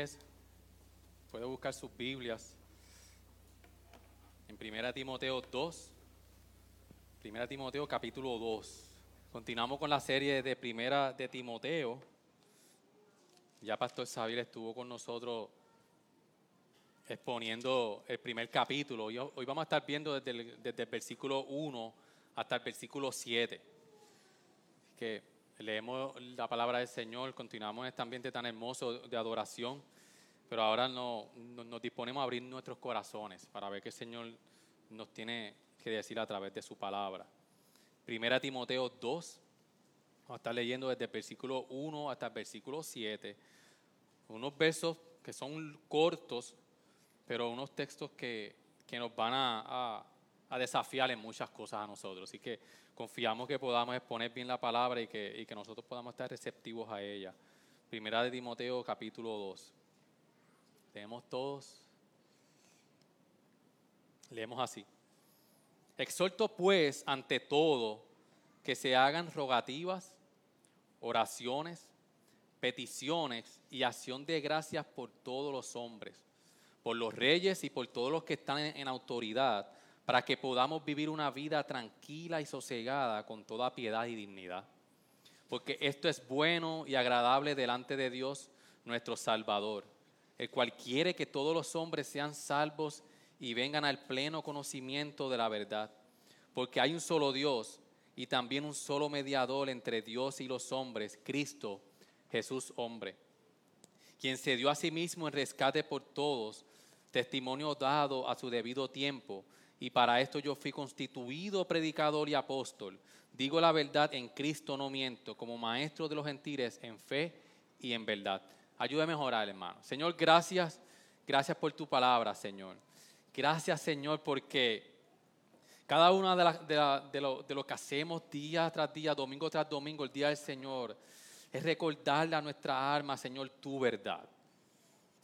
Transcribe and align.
10. 0.00 0.18
Puede 1.30 1.44
buscar 1.44 1.74
sus 1.74 1.94
Biblias. 1.94 2.56
En 4.48 4.56
1 4.56 4.92
Timoteo 4.94 5.42
2. 5.42 5.92
1 7.22 7.48
Timoteo 7.48 7.86
capítulo 7.86 8.38
2. 8.38 8.84
Continuamos 9.30 9.78
con 9.78 9.90
la 9.90 10.00
serie 10.00 10.42
de 10.42 10.56
Primera 10.56 11.12
de 11.12 11.28
Timoteo. 11.28 12.00
Ya 13.60 13.76
Pastor 13.76 14.06
Xavier 14.06 14.38
estuvo 14.38 14.74
con 14.74 14.88
nosotros 14.88 15.50
exponiendo 17.06 18.02
el 18.08 18.18
primer 18.20 18.48
capítulo. 18.48 19.04
Hoy 19.04 19.44
vamos 19.44 19.60
a 19.60 19.64
estar 19.64 19.84
viendo 19.84 20.18
desde 20.18 20.30
el, 20.30 20.62
desde 20.62 20.86
versículo 20.86 21.44
1 21.44 21.94
hasta 22.36 22.56
el 22.56 22.62
versículo 22.62 23.12
7. 23.12 23.60
Que 24.96 25.22
leemos 25.62 26.18
la 26.22 26.48
palabra 26.48 26.78
del 26.78 26.88
Señor, 26.88 27.34
continuamos 27.34 27.84
en 27.84 27.88
este 27.88 28.00
ambiente 28.00 28.32
tan 28.32 28.46
hermoso 28.46 29.00
de 29.00 29.16
adoración 29.16 29.82
pero 30.50 30.62
ahora 30.62 30.88
no, 30.88 31.30
no- 31.36 31.62
nos 31.64 31.80
disponemos 31.80 32.20
a 32.20 32.24
abrir 32.24 32.42
nuestros 32.42 32.76
corazones 32.78 33.46
para 33.46 33.68
ver 33.70 33.80
qué 33.80 33.88
el 33.88 33.92
Señor 33.94 34.26
nos 34.90 35.08
tiene 35.14 35.54
que 35.82 35.90
decir 35.90 36.18
a 36.18 36.26
través 36.26 36.52
de 36.52 36.60
su 36.60 36.76
palabra. 36.76 37.24
Primera 38.04 38.40
Timoteo 38.40 38.88
2, 38.88 39.40
vamos 40.24 40.30
a 40.30 40.36
estar 40.36 40.54
leyendo 40.54 40.88
desde 40.88 41.04
el 41.04 41.10
versículo 41.10 41.62
1 41.70 42.10
hasta 42.10 42.26
el 42.26 42.32
versículo 42.32 42.82
7, 42.82 43.36
unos 44.28 44.58
versos 44.58 44.96
que 45.22 45.32
son 45.32 45.78
cortos, 45.88 46.56
pero 47.26 47.48
unos 47.48 47.70
textos 47.74 48.10
que, 48.10 48.56
que 48.86 48.98
nos 48.98 49.14
van 49.14 49.32
a, 49.32 49.62
a- 49.66 50.06
a 50.48 50.58
desafiar 50.58 51.08
en 51.12 51.20
muchas 51.20 51.48
cosas 51.50 51.84
a 51.84 51.86
nosotros. 51.86 52.28
Así 52.28 52.40
que 52.40 52.58
confiamos 52.92 53.46
que 53.46 53.56
podamos 53.56 53.94
exponer 53.94 54.32
bien 54.32 54.48
la 54.48 54.58
palabra 54.60 55.00
y 55.00 55.06
que, 55.06 55.32
y 55.40 55.46
que 55.46 55.54
nosotros 55.54 55.84
podamos 55.86 56.12
estar 56.12 56.28
receptivos 56.28 56.90
a 56.90 57.00
ella. 57.00 57.32
Primera 57.88 58.24
de 58.24 58.32
Timoteo 58.32 58.82
capítulo 58.82 59.28
2. 59.30 59.72
Leemos 60.94 61.28
todos. 61.28 61.86
Leemos 64.30 64.60
así. 64.60 64.84
Exhorto 65.96 66.48
pues 66.48 67.02
ante 67.06 67.40
todo 67.40 68.02
que 68.62 68.74
se 68.74 68.96
hagan 68.96 69.32
rogativas, 69.32 70.16
oraciones, 71.00 71.88
peticiones 72.60 73.60
y 73.70 73.82
acción 73.82 74.24
de 74.24 74.40
gracias 74.40 74.84
por 74.86 75.10
todos 75.10 75.52
los 75.52 75.74
hombres, 75.76 76.24
por 76.82 76.96
los 76.96 77.12
reyes 77.12 77.64
y 77.64 77.70
por 77.70 77.86
todos 77.88 78.12
los 78.12 78.24
que 78.24 78.34
están 78.34 78.58
en, 78.58 78.86
autoridad, 78.86 79.70
para 80.04 80.22
que 80.22 80.36
podamos 80.36 80.84
vivir 80.84 81.08
una 81.08 81.30
vida 81.30 81.66
tranquila 81.66 82.40
y 82.40 82.46
sosegada 82.46 83.24
con 83.26 83.44
toda 83.44 83.74
piedad 83.74 84.06
y 84.06 84.14
dignidad. 84.14 84.64
Porque 85.48 85.78
esto 85.80 86.08
es 86.08 86.26
bueno 86.28 86.84
y 86.86 86.94
agradable 86.94 87.54
delante 87.54 87.96
de 87.96 88.10
Dios 88.10 88.50
nuestro 88.84 89.16
Salvador, 89.16 89.84
el 90.40 90.48
cual 90.48 90.74
quiere 90.74 91.14
que 91.14 91.26
todos 91.26 91.54
los 91.54 91.76
hombres 91.76 92.06
sean 92.06 92.34
salvos 92.34 93.04
y 93.38 93.52
vengan 93.52 93.84
al 93.84 93.98
pleno 94.06 94.42
conocimiento 94.42 95.28
de 95.28 95.36
la 95.36 95.50
verdad. 95.50 95.90
Porque 96.54 96.80
hay 96.80 96.94
un 96.94 97.00
solo 97.02 97.30
Dios 97.30 97.78
y 98.16 98.26
también 98.26 98.64
un 98.64 98.72
solo 98.72 99.10
mediador 99.10 99.68
entre 99.68 100.00
Dios 100.00 100.40
y 100.40 100.48
los 100.48 100.72
hombres, 100.72 101.18
Cristo 101.22 101.82
Jesús 102.30 102.72
hombre, 102.76 103.16
quien 104.18 104.38
se 104.38 104.56
dio 104.56 104.70
a 104.70 104.74
sí 104.74 104.90
mismo 104.90 105.28
en 105.28 105.34
rescate 105.34 105.84
por 105.84 106.02
todos, 106.02 106.64
testimonio 107.10 107.74
dado 107.74 108.26
a 108.26 108.34
su 108.34 108.48
debido 108.48 108.88
tiempo, 108.88 109.44
y 109.78 109.90
para 109.90 110.22
esto 110.22 110.38
yo 110.38 110.54
fui 110.54 110.72
constituido 110.72 111.68
predicador 111.68 112.30
y 112.30 112.34
apóstol. 112.34 112.98
Digo 113.30 113.60
la 113.60 113.72
verdad 113.72 114.14
en 114.14 114.28
Cristo, 114.28 114.78
no 114.78 114.88
miento, 114.88 115.36
como 115.36 115.58
maestro 115.58 116.08
de 116.08 116.14
los 116.14 116.24
gentiles 116.24 116.80
en 116.82 116.98
fe 116.98 117.34
y 117.78 117.92
en 117.92 118.06
verdad. 118.06 118.40
Ayúdame 118.80 119.12
a 119.12 119.16
mejorar, 119.16 119.46
hermano. 119.46 119.76
Señor, 119.82 120.14
gracias, 120.16 120.80
gracias 121.26 121.54
por 121.54 121.70
tu 121.74 121.86
palabra, 121.86 122.34
Señor. 122.34 122.78
Gracias, 123.30 123.78
Señor, 123.82 124.22
porque 124.22 124.90
cada 125.84 126.10
una 126.12 126.34
de, 126.34 126.44
la- 126.76 127.10
lo, 127.20 127.66
que 127.66 127.74
hacemos 127.74 128.22
día 128.30 128.70
tras 128.70 128.90
día, 128.94 129.14
domingo 129.14 129.50
tras 129.50 129.68
domingo, 129.68 130.02
el 130.02 130.10
día 130.10 130.28
del 130.28 130.38
Señor, 130.38 130.96
es 131.52 131.62
recordarle 131.62 132.36
a 132.36 132.40
nuestra 132.40 132.94
alma, 132.94 133.18
Señor, 133.18 133.50
tu 133.50 133.78
verdad. 133.78 134.26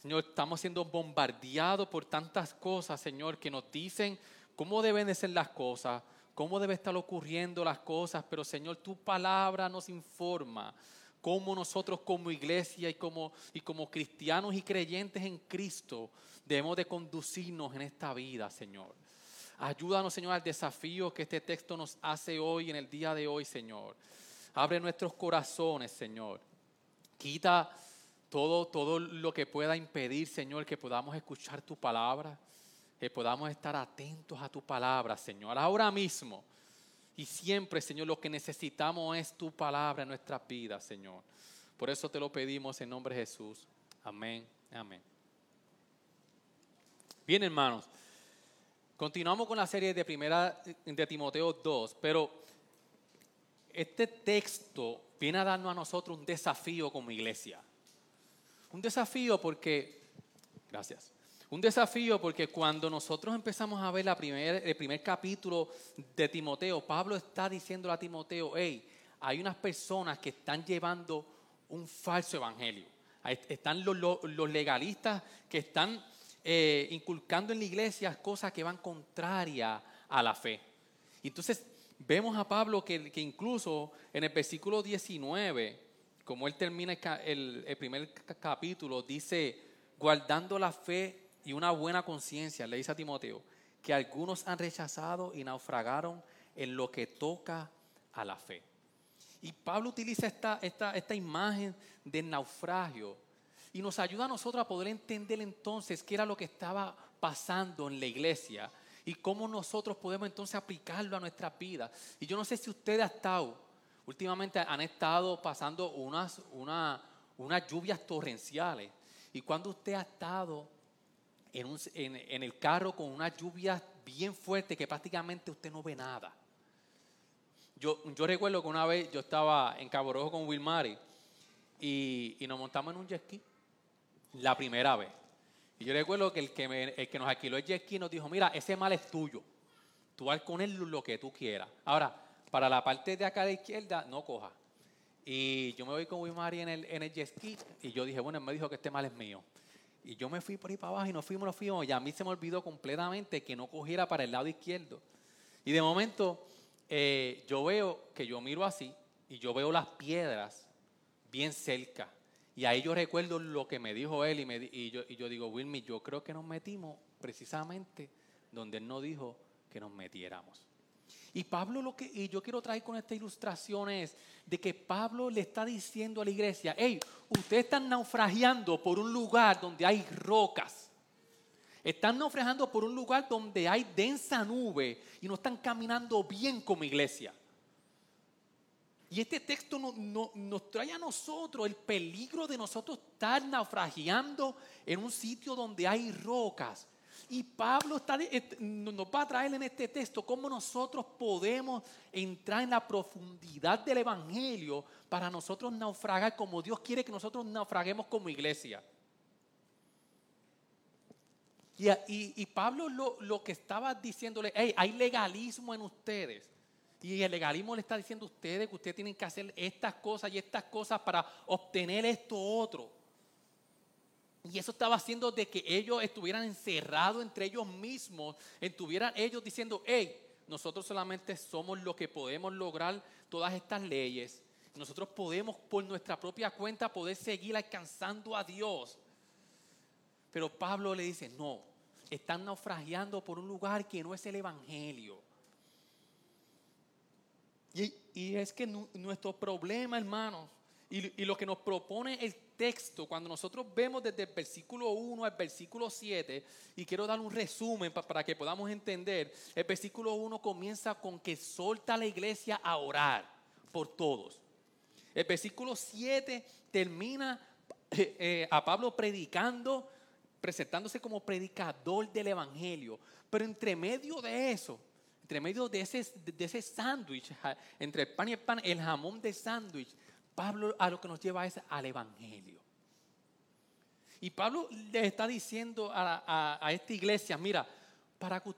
Señor, 0.03 0.23
estamos 0.29 0.61
siendo 0.61 0.85
bombardeados 0.85 1.87
por 1.87 2.05
tantas 2.05 2.53
cosas, 2.53 3.01
Señor, 3.01 3.39
que 3.39 3.49
nos 3.49 3.71
dicen 3.71 4.19
cómo 4.55 4.83
deben 4.83 5.07
de 5.07 5.15
ser 5.15 5.31
las 5.31 5.49
cosas, 5.49 6.03
cómo 6.35 6.59
debe 6.59 6.75
estar 6.75 6.95
ocurriendo 6.95 7.63
las 7.63 7.79
cosas, 7.79 8.23
pero 8.29 8.43
Señor, 8.43 8.75
tu 8.75 8.95
palabra 8.95 9.67
nos 9.67 9.89
informa 9.89 10.75
cómo 11.21 11.55
nosotros 11.55 12.01
como 12.01 12.31
iglesia 12.31 12.89
y 12.89 12.93
como, 12.93 13.31
y 13.53 13.61
como 13.61 13.89
cristianos 13.89 14.53
y 14.53 14.61
creyentes 14.61 15.23
en 15.23 15.37
Cristo 15.39 16.09
debemos 16.45 16.75
de 16.77 16.85
conducirnos 16.85 17.75
en 17.75 17.81
esta 17.81 18.13
vida, 18.13 18.49
Señor. 18.49 18.95
Ayúdanos, 19.59 20.13
Señor, 20.13 20.33
al 20.33 20.43
desafío 20.43 21.13
que 21.13 21.23
este 21.23 21.41
texto 21.41 21.75
nos 21.75 21.97
hace 22.01 22.39
hoy, 22.39 22.69
en 22.69 22.75
el 22.75 22.89
día 22.89 23.15
de 23.15 23.27
hoy, 23.27 23.43
Señor. 23.43 23.95
Abre 24.53 24.79
nuestros 24.79 25.13
corazones, 25.13 25.91
Señor. 25.91 26.39
Quita 27.17 27.69
todo, 28.29 28.67
todo 28.67 28.99
lo 28.99 29.33
que 29.33 29.45
pueda 29.45 29.75
impedir, 29.75 30.27
Señor, 30.27 30.65
que 30.65 30.77
podamos 30.77 31.15
escuchar 31.15 31.61
tu 31.61 31.75
palabra, 31.75 32.37
que 32.99 33.09
podamos 33.09 33.49
estar 33.49 33.75
atentos 33.75 34.39
a 34.41 34.49
tu 34.49 34.61
palabra, 34.61 35.17
Señor. 35.17 35.57
Ahora 35.57 35.89
mismo 35.91 36.43
y 37.17 37.25
siempre, 37.25 37.81
Señor, 37.81 38.05
lo 38.05 38.19
que 38.19 38.29
necesitamos 38.29 39.17
es 39.17 39.33
tu 39.35 39.51
palabra 39.51 40.03
en 40.03 40.09
nuestras 40.09 40.47
vidas, 40.47 40.83
Señor. 40.83 41.23
Por 41.75 41.89
eso 41.89 42.09
te 42.09 42.19
lo 42.19 42.31
pedimos 42.31 42.79
en 42.79 42.89
nombre 42.89 43.15
de 43.15 43.21
Jesús. 43.21 43.65
Amén. 44.03 44.47
Amén. 44.71 45.01
Bien, 47.25 47.41
hermanos. 47.41 47.85
Continuamos 48.95 49.47
con 49.47 49.57
la 49.57 49.65
serie 49.65 49.95
de 49.95 50.05
primera 50.05 50.61
de 50.85 51.07
Timoteo 51.07 51.53
2, 51.53 51.97
pero 51.99 52.43
este 53.73 54.05
texto 54.05 55.01
viene 55.19 55.39
a 55.39 55.43
darnos 55.43 55.71
a 55.71 55.75
nosotros 55.75 56.19
un 56.19 56.25
desafío 56.25 56.91
como 56.91 57.09
iglesia. 57.09 57.59
Un 58.71 58.81
desafío 58.81 59.41
porque, 59.41 60.01
gracias, 60.69 61.11
un 61.49 61.61
desafío 61.61 62.19
porque 62.19 62.47
cuando 62.47 62.89
nosotros 62.89 63.33
empezamos 63.33 63.81
a 63.81 63.89
ver 63.91 64.03
la 64.05 64.15
primer- 64.17 64.61
el 64.67 64.75
primer 64.75 65.01
capítulo 65.01 65.69
de 66.15 66.27
Timoteo, 66.27 66.81
Pablo 66.81 67.15
está 67.15 67.47
diciendo 67.47 67.89
a 67.91 67.97
Timoteo, 67.97 68.51
hey, 68.57 68.83
hay 69.21 69.39
unas 69.39 69.55
personas 69.55 70.19
que 70.19 70.29
están 70.29 70.65
llevando 70.65 71.25
un 71.69 71.87
falso 71.87 72.37
evangelio. 72.37 72.85
Están 73.49 73.83
los, 73.83 73.97
los- 74.23 74.49
legalistas 74.49 75.21
que 75.49 75.59
están 75.59 76.03
eh, 76.43 76.87
inculcando 76.91 77.51
en 77.51 77.59
la 77.59 77.65
iglesia 77.65 78.15
cosas 78.21 78.51
que 78.53 78.63
van 78.63 78.77
contrarias 78.77 79.81
a 80.09 80.23
la 80.23 80.33
fe. 80.33 80.59
Entonces 81.23 81.65
vemos 81.99 82.37
a 82.37 82.47
Pablo 82.47 82.85
que, 82.85 83.11
que 83.11 83.19
incluso 83.19 83.91
en 84.13 84.23
el 84.23 84.29
versículo 84.29 84.81
19, 84.83 85.79
como 86.23 86.47
él 86.47 86.55
termina 86.55 86.93
el, 87.25 87.63
el- 87.67 87.77
primer 87.77 88.13
ca- 88.13 88.35
capítulo, 88.35 89.01
dice, 89.01 89.59
guardando 89.97 90.57
la 90.59 90.71
fe 90.71 91.26
y 91.47 91.53
una 91.53 91.71
buena 91.71 92.03
conciencia, 92.03 92.67
le 92.67 92.75
dice 92.75 92.91
a 92.91 92.95
Timoteo, 92.95 93.41
que 93.81 93.93
algunos 93.93 94.45
han 94.45 94.57
rechazado 94.59 95.33
y 95.33 95.45
naufragaron 95.45 96.21
en 96.53 96.75
lo 96.75 96.91
que 96.91 97.07
toca 97.07 97.71
a 98.11 98.25
la 98.25 98.35
fe. 98.35 98.61
Y 99.41 99.53
Pablo 99.53 99.89
utiliza 99.89 100.27
esta, 100.27 100.59
esta, 100.61 100.91
esta 100.91 101.15
imagen 101.15 101.73
del 102.03 102.29
naufragio 102.29 103.15
y 103.71 103.81
nos 103.81 103.97
ayuda 103.97 104.25
a 104.25 104.27
nosotros 104.27 104.61
a 104.61 104.67
poder 104.67 104.89
entender 104.89 105.39
entonces 105.39 106.03
qué 106.03 106.15
era 106.15 106.25
lo 106.25 106.35
que 106.35 106.43
estaba 106.45 106.93
pasando 107.17 107.87
en 107.87 107.97
la 107.99 108.07
iglesia 108.07 108.69
y 109.05 109.13
cómo 109.13 109.47
nosotros 109.47 109.95
podemos 109.95 110.27
entonces 110.27 110.55
aplicarlo 110.55 111.15
a 111.15 111.19
nuestras 111.21 111.57
vidas. 111.57 111.89
Y 112.19 112.25
yo 112.25 112.35
no 112.35 112.43
sé 112.43 112.57
si 112.57 112.69
usted 112.69 112.99
ha 112.99 113.05
estado, 113.05 113.57
últimamente 114.05 114.59
han 114.59 114.81
estado 114.81 115.41
pasando 115.41 115.91
unas, 115.91 116.41
una- 116.51 117.01
unas 117.37 117.65
lluvias 117.67 118.05
torrenciales. 118.05 118.91
Y 119.31 119.41
cuando 119.41 119.69
usted 119.69 119.93
ha 119.93 120.01
estado 120.01 120.75
en, 121.53 121.67
un- 121.67 121.79
en- 121.93 122.15
en 122.15 122.43
el 122.43 122.57
carro 122.57 122.93
con 122.93 123.07
una 123.11 123.35
lluvia 123.35 123.81
bien 124.05 124.33
fuerte 124.33 124.75
que 124.77 124.87
prácticamente 124.87 125.51
usted 125.51 125.71
no 125.71 125.81
ve 125.83 125.95
nada. 125.95 126.33
Yo, 127.79 127.99
yo 128.15 128.25
recuerdo 128.25 128.61
que 128.61 128.67
una 128.67 128.85
vez 128.85 129.11
yo 129.11 129.19
estaba 129.19 129.75
en 129.79 129.87
Cabo 129.89 130.11
Rojo 130.13 130.31
con 130.31 130.47
Wilmary 130.47 130.97
y, 131.79 132.35
y 132.39 132.47
nos 132.47 132.57
montamos 132.57 132.93
en 132.93 132.99
un 133.01 133.07
jet 133.07 133.21
ski 133.23 133.39
la 134.33 134.57
primera 134.57 134.95
vez. 134.95 135.09
Y 135.79 135.85
yo 135.85 135.93
recuerdo 135.93 136.33
que 136.33 136.39
el 136.39 136.51
que, 136.51 136.67
me- 136.67 136.83
el 136.95 137.07
que 137.07 137.19
nos 137.19 137.27
alquiló 137.27 137.57
el 137.57 137.63
jet 137.63 137.83
ski 137.83 137.99
nos 137.99 138.09
dijo, 138.09 138.27
mira, 138.29 138.47
ese 138.47 138.75
mal 138.75 138.93
es 138.93 139.05
tuyo. 139.11 139.43
Tú 140.15 140.31
haz 140.31 140.41
con 140.41 140.59
él 140.61 140.73
lo 140.75 141.03
que 141.03 141.19
tú 141.19 141.31
quieras. 141.31 141.69
Ahora, 141.85 142.15
para 142.49 142.67
la 142.67 142.83
parte 142.83 143.15
de 143.15 143.25
acá 143.25 143.45
la 143.45 143.51
izquierda, 143.51 144.05
no 144.09 144.23
coja. 144.25 144.49
Y 145.23 145.73
yo 145.75 145.85
me 145.85 145.91
voy 145.91 146.05
con 146.07 146.21
Wimari 146.21 146.61
en 146.61 146.69
el, 146.69 146.85
en 146.85 147.03
el 147.03 147.13
jet 147.13 147.27
ski 147.27 147.55
y 147.83 147.91
yo 147.91 148.05
dije, 148.05 148.19
bueno, 148.19 148.39
él 148.39 148.45
me 148.45 148.53
dijo 148.53 148.67
que 148.69 148.75
este 148.75 148.89
mal 148.89 149.05
es 149.05 149.11
mío. 149.13 149.43
Y 150.07 150.15
yo 150.15 150.29
me 150.29 150.39
fui 150.39 150.55
por 150.55 150.71
ahí 150.71 150.77
para 150.77 150.91
abajo 150.91 151.07
y 151.07 151.11
nos 151.11 151.25
fuimos, 151.25 151.45
nos 151.45 151.55
fuimos. 151.55 151.85
Y 151.85 151.91
a 151.91 151.99
mí 151.99 152.13
se 152.13 152.23
me 152.23 152.29
olvidó 152.29 152.63
completamente 152.63 153.43
que 153.43 153.57
no 153.57 153.67
cogiera 153.67 154.07
para 154.07 154.23
el 154.23 154.31
lado 154.31 154.47
izquierdo. 154.47 155.01
Y 155.65 155.73
de 155.73 155.81
momento 155.81 156.47
eh, 156.87 157.43
yo 157.45 157.65
veo 157.65 158.13
que 158.15 158.25
yo 158.25 158.39
miro 158.39 158.63
así 158.63 158.93
y 159.27 159.37
yo 159.37 159.53
veo 159.53 159.69
las 159.69 159.85
piedras 159.85 160.65
bien 161.29 161.51
cerca. 161.51 162.09
Y 162.55 162.63
ahí 162.63 162.81
yo 162.81 162.95
recuerdo 162.95 163.37
lo 163.37 163.67
que 163.67 163.79
me 163.79 163.93
dijo 163.93 164.23
él 164.23 164.39
y, 164.39 164.45
me 164.45 164.69
y, 164.71 164.91
yo, 164.91 165.01
y 165.09 165.17
yo 165.17 165.27
digo, 165.27 165.47
Wilmy, 165.47 165.81
yo 165.81 166.01
creo 166.01 166.23
que 166.23 166.33
nos 166.33 166.45
metimos 166.45 166.97
precisamente 167.19 168.09
donde 168.49 168.77
él 168.77 168.87
no 168.87 169.01
dijo 169.01 169.35
que 169.69 169.81
nos 169.81 169.91
metiéramos. 169.91 170.66
Y 171.37 171.43
Pablo 171.43 171.83
lo 171.83 171.95
que 171.95 172.05
y 172.11 172.27
yo 172.29 172.41
quiero 172.41 172.63
traer 172.63 172.81
con 172.83 172.95
esta 172.97 173.13
ilustración 173.13 173.91
es 173.91 174.15
de 174.43 174.59
que 174.59 174.73
Pablo 174.73 175.29
le 175.29 175.41
está 175.41 175.63
diciendo 175.65 176.19
a 176.19 176.25
la 176.25 176.31
iglesia, 176.31 176.73
hey, 176.75 176.99
ustedes 177.29 177.65
están 177.65 177.87
naufragiando 177.87 178.81
por 178.81 178.97
un 178.97 179.13
lugar 179.13 179.61
donde 179.61 179.85
hay 179.85 180.03
rocas. 180.15 180.89
Están 181.83 182.17
naufragando 182.17 182.71
por 182.71 182.83
un 182.83 182.95
lugar 182.95 183.27
donde 183.29 183.67
hay 183.69 183.83
densa 183.95 184.43
nube 184.43 184.99
y 185.21 185.27
no 185.27 185.35
están 185.35 185.57
caminando 185.57 186.23
bien 186.23 186.59
como 186.61 186.83
iglesia. 186.83 187.31
Y 189.11 189.21
este 189.21 189.39
texto 189.39 189.77
no- 189.77 189.93
no- 189.95 190.31
nos 190.33 190.71
trae 190.71 190.91
a 190.91 190.97
nosotros 190.97 191.67
el 191.67 191.75
peligro 191.75 192.47
de 192.47 192.57
nosotros 192.57 192.97
estar 193.13 193.45
naufragiando 193.45 194.57
en 194.87 195.03
un 195.03 195.11
sitio 195.11 195.55
donde 195.55 195.87
hay 195.87 196.11
rocas. 196.11 196.87
Y 197.29 197.43
Pablo 197.43 197.97
está 197.97 198.17
nos 198.59 199.05
va 199.07 199.21
a 199.21 199.27
traer 199.27 199.53
en 199.53 199.63
este 199.63 199.87
texto 199.87 200.25
cómo 200.25 200.49
nosotros 200.49 201.05
podemos 201.17 201.83
entrar 202.11 202.63
en 202.63 202.69
la 202.69 202.85
profundidad 202.87 203.79
del 203.79 203.97
Evangelio 203.99 204.83
para 205.09 205.29
nosotros 205.29 205.71
naufragar 205.73 206.35
como 206.35 206.61
Dios 206.61 206.79
quiere 206.79 207.03
que 207.03 207.11
nosotros 207.11 207.45
naufraguemos 207.45 208.05
como 208.07 208.29
iglesia. 208.29 208.83
Y, 211.77 211.89
y- 211.89 212.33
y 212.35 212.45
Pablo 212.47 212.89
lo, 212.89 213.17
lo 213.21 213.43
que 213.43 213.51
estaba 213.51 213.93
diciéndole, 213.93 214.51
hey, 214.55 214.73
hay 214.75 214.93
legalismo 214.93 215.73
en 215.73 215.81
ustedes. 215.81 216.49
Y 217.01 217.21
el 217.21 217.29
legalismo 217.29 217.75
le 217.75 217.81
está 217.81 217.95
diciendo 217.95 218.25
a 218.25 218.29
ustedes 218.29 218.67
que 218.67 218.75
ustedes 218.75 218.95
tienen 218.95 219.13
que 219.13 219.23
hacer 219.25 219.53
estas 219.55 219.93
cosas 219.95 220.33
y 220.33 220.39
estas 220.39 220.63
cosas 220.63 220.99
para 221.01 221.23
obtener 221.45 222.05
esto 222.05 222.35
otro. 222.35 222.96
Y 224.51 224.59
eso 224.59 224.71
estaba 224.71 224.95
haciendo 224.95 225.31
de 225.31 225.47
que 225.47 225.63
ellos 225.65 226.01
estuvieran 226.03 226.43
encerrados 226.43 227.21
entre 227.21 227.45
ellos 227.45 227.67
mismos, 227.67 228.35
estuvieran 228.61 229.11
ellos 229.15 229.43
diciendo, 229.43 229.83
hey, 229.85 230.19
nosotros 230.47 230.85
solamente 230.85 231.35
somos 231.35 231.81
lo 231.83 231.95
que 231.95 232.07
podemos 232.07 232.53
lograr 232.53 233.03
todas 233.29 233.53
estas 233.53 233.81
leyes. 233.81 234.41
Nosotros 234.75 235.09
podemos 235.09 235.55
por 235.55 235.83
nuestra 235.83 236.19
propia 236.19 236.51
cuenta 236.51 236.91
poder 236.91 237.15
seguir 237.15 237.57
alcanzando 237.57 238.35
a 238.35 238.43
Dios. 238.43 238.97
Pero 240.31 240.49
Pablo 240.49 240.93
le 240.93 241.03
dice, 241.03 241.29
no, 241.29 241.61
están 242.09 242.45
naufragiando 242.45 243.23
por 243.23 243.39
un 243.39 243.47
lugar 243.47 243.87
que 243.87 244.03
no 244.03 244.13
es 244.13 244.25
el 244.25 244.35
Evangelio. 244.35 245.19
Y, 247.73 247.93
y 248.13 248.35
es 248.35 248.53
que 248.53 248.65
nu- 248.65 248.87
nuestro 248.93 249.33
problema, 249.33 249.97
hermanos, 249.97 250.49
y, 250.89 251.25
lo 251.25 251.35
que 251.35 251.45
nos 251.45 251.57
propone 251.57 252.13
el 252.23 252.33
texto, 252.55 253.05
cuando 253.07 253.27
nosotros 253.27 253.65
vemos 253.75 254.01
desde 254.01 254.23
el 254.23 254.29
versículo 254.33 254.89
1 254.91 255.25
al 255.25 255.31
versículo 255.31 255.89
7, 255.89 256.45
y 256.77 256.85
quiero 256.85 257.05
dar 257.05 257.19
un 257.19 257.31
resumen 257.31 257.91
pa- 257.91 258.07
para 258.07 258.23
que 258.23 258.35
podamos 258.35 258.69
entender, 258.71 259.33
el 259.53 259.63
versículo 259.65 260.13
1 260.13 260.41
comienza 260.41 260.95
con 260.95 261.19
que 261.19 261.35
solta 261.35 261.97
la 261.97 262.05
iglesia 262.05 262.59
a 262.63 262.77
orar 262.77 263.29
por 263.71 263.89
todos. 263.89 264.39
El 265.13 265.25
versículo 265.25 265.75
7 265.75 266.45
termina 266.71 267.39
eh, 267.91 268.15
eh, 268.17 268.47
a 268.49 268.63
Pablo 268.63 268.95
predicando, 268.95 269.89
presentándose 270.39 271.01
como 271.01 271.19
predicador 271.19 272.11
del 272.11 272.27
Evangelio. 272.27 272.97
Pero 273.29 273.43
entre 273.43 273.75
medio 273.75 274.21
de 274.21 274.51
eso, 274.51 274.79
entre 275.23 275.41
medio 275.41 275.67
de 275.67 275.81
ese, 275.81 276.05
de 276.23 276.45
ese 276.45 276.61
sándwich, 276.61 277.33
entre 277.77 278.03
el 278.03 278.13
pan 278.15 278.29
y 278.29 278.31
el 278.33 278.39
pan, 278.39 278.61
el 278.63 278.79
jamón 278.79 279.19
de 279.21 279.33
sándwich, 279.33 279.93
Pablo 280.37 280.75
a 280.77 280.87
lo 280.91 281.01
que 281.01 281.07
nos 281.07 281.19
lleva 281.19 281.47
es 281.47 281.59
al 281.67 281.87
Evangelio. 281.87 282.59
Y 284.21 284.29
Pablo 284.29 284.69
le 284.91 285.07
está 285.07 285.25
diciendo 285.25 285.89
a, 285.91 286.59
esta 286.71 286.93
iglesia, 286.93 287.39
mira, 287.39 287.67
para 288.19 288.39
que, 288.39 288.53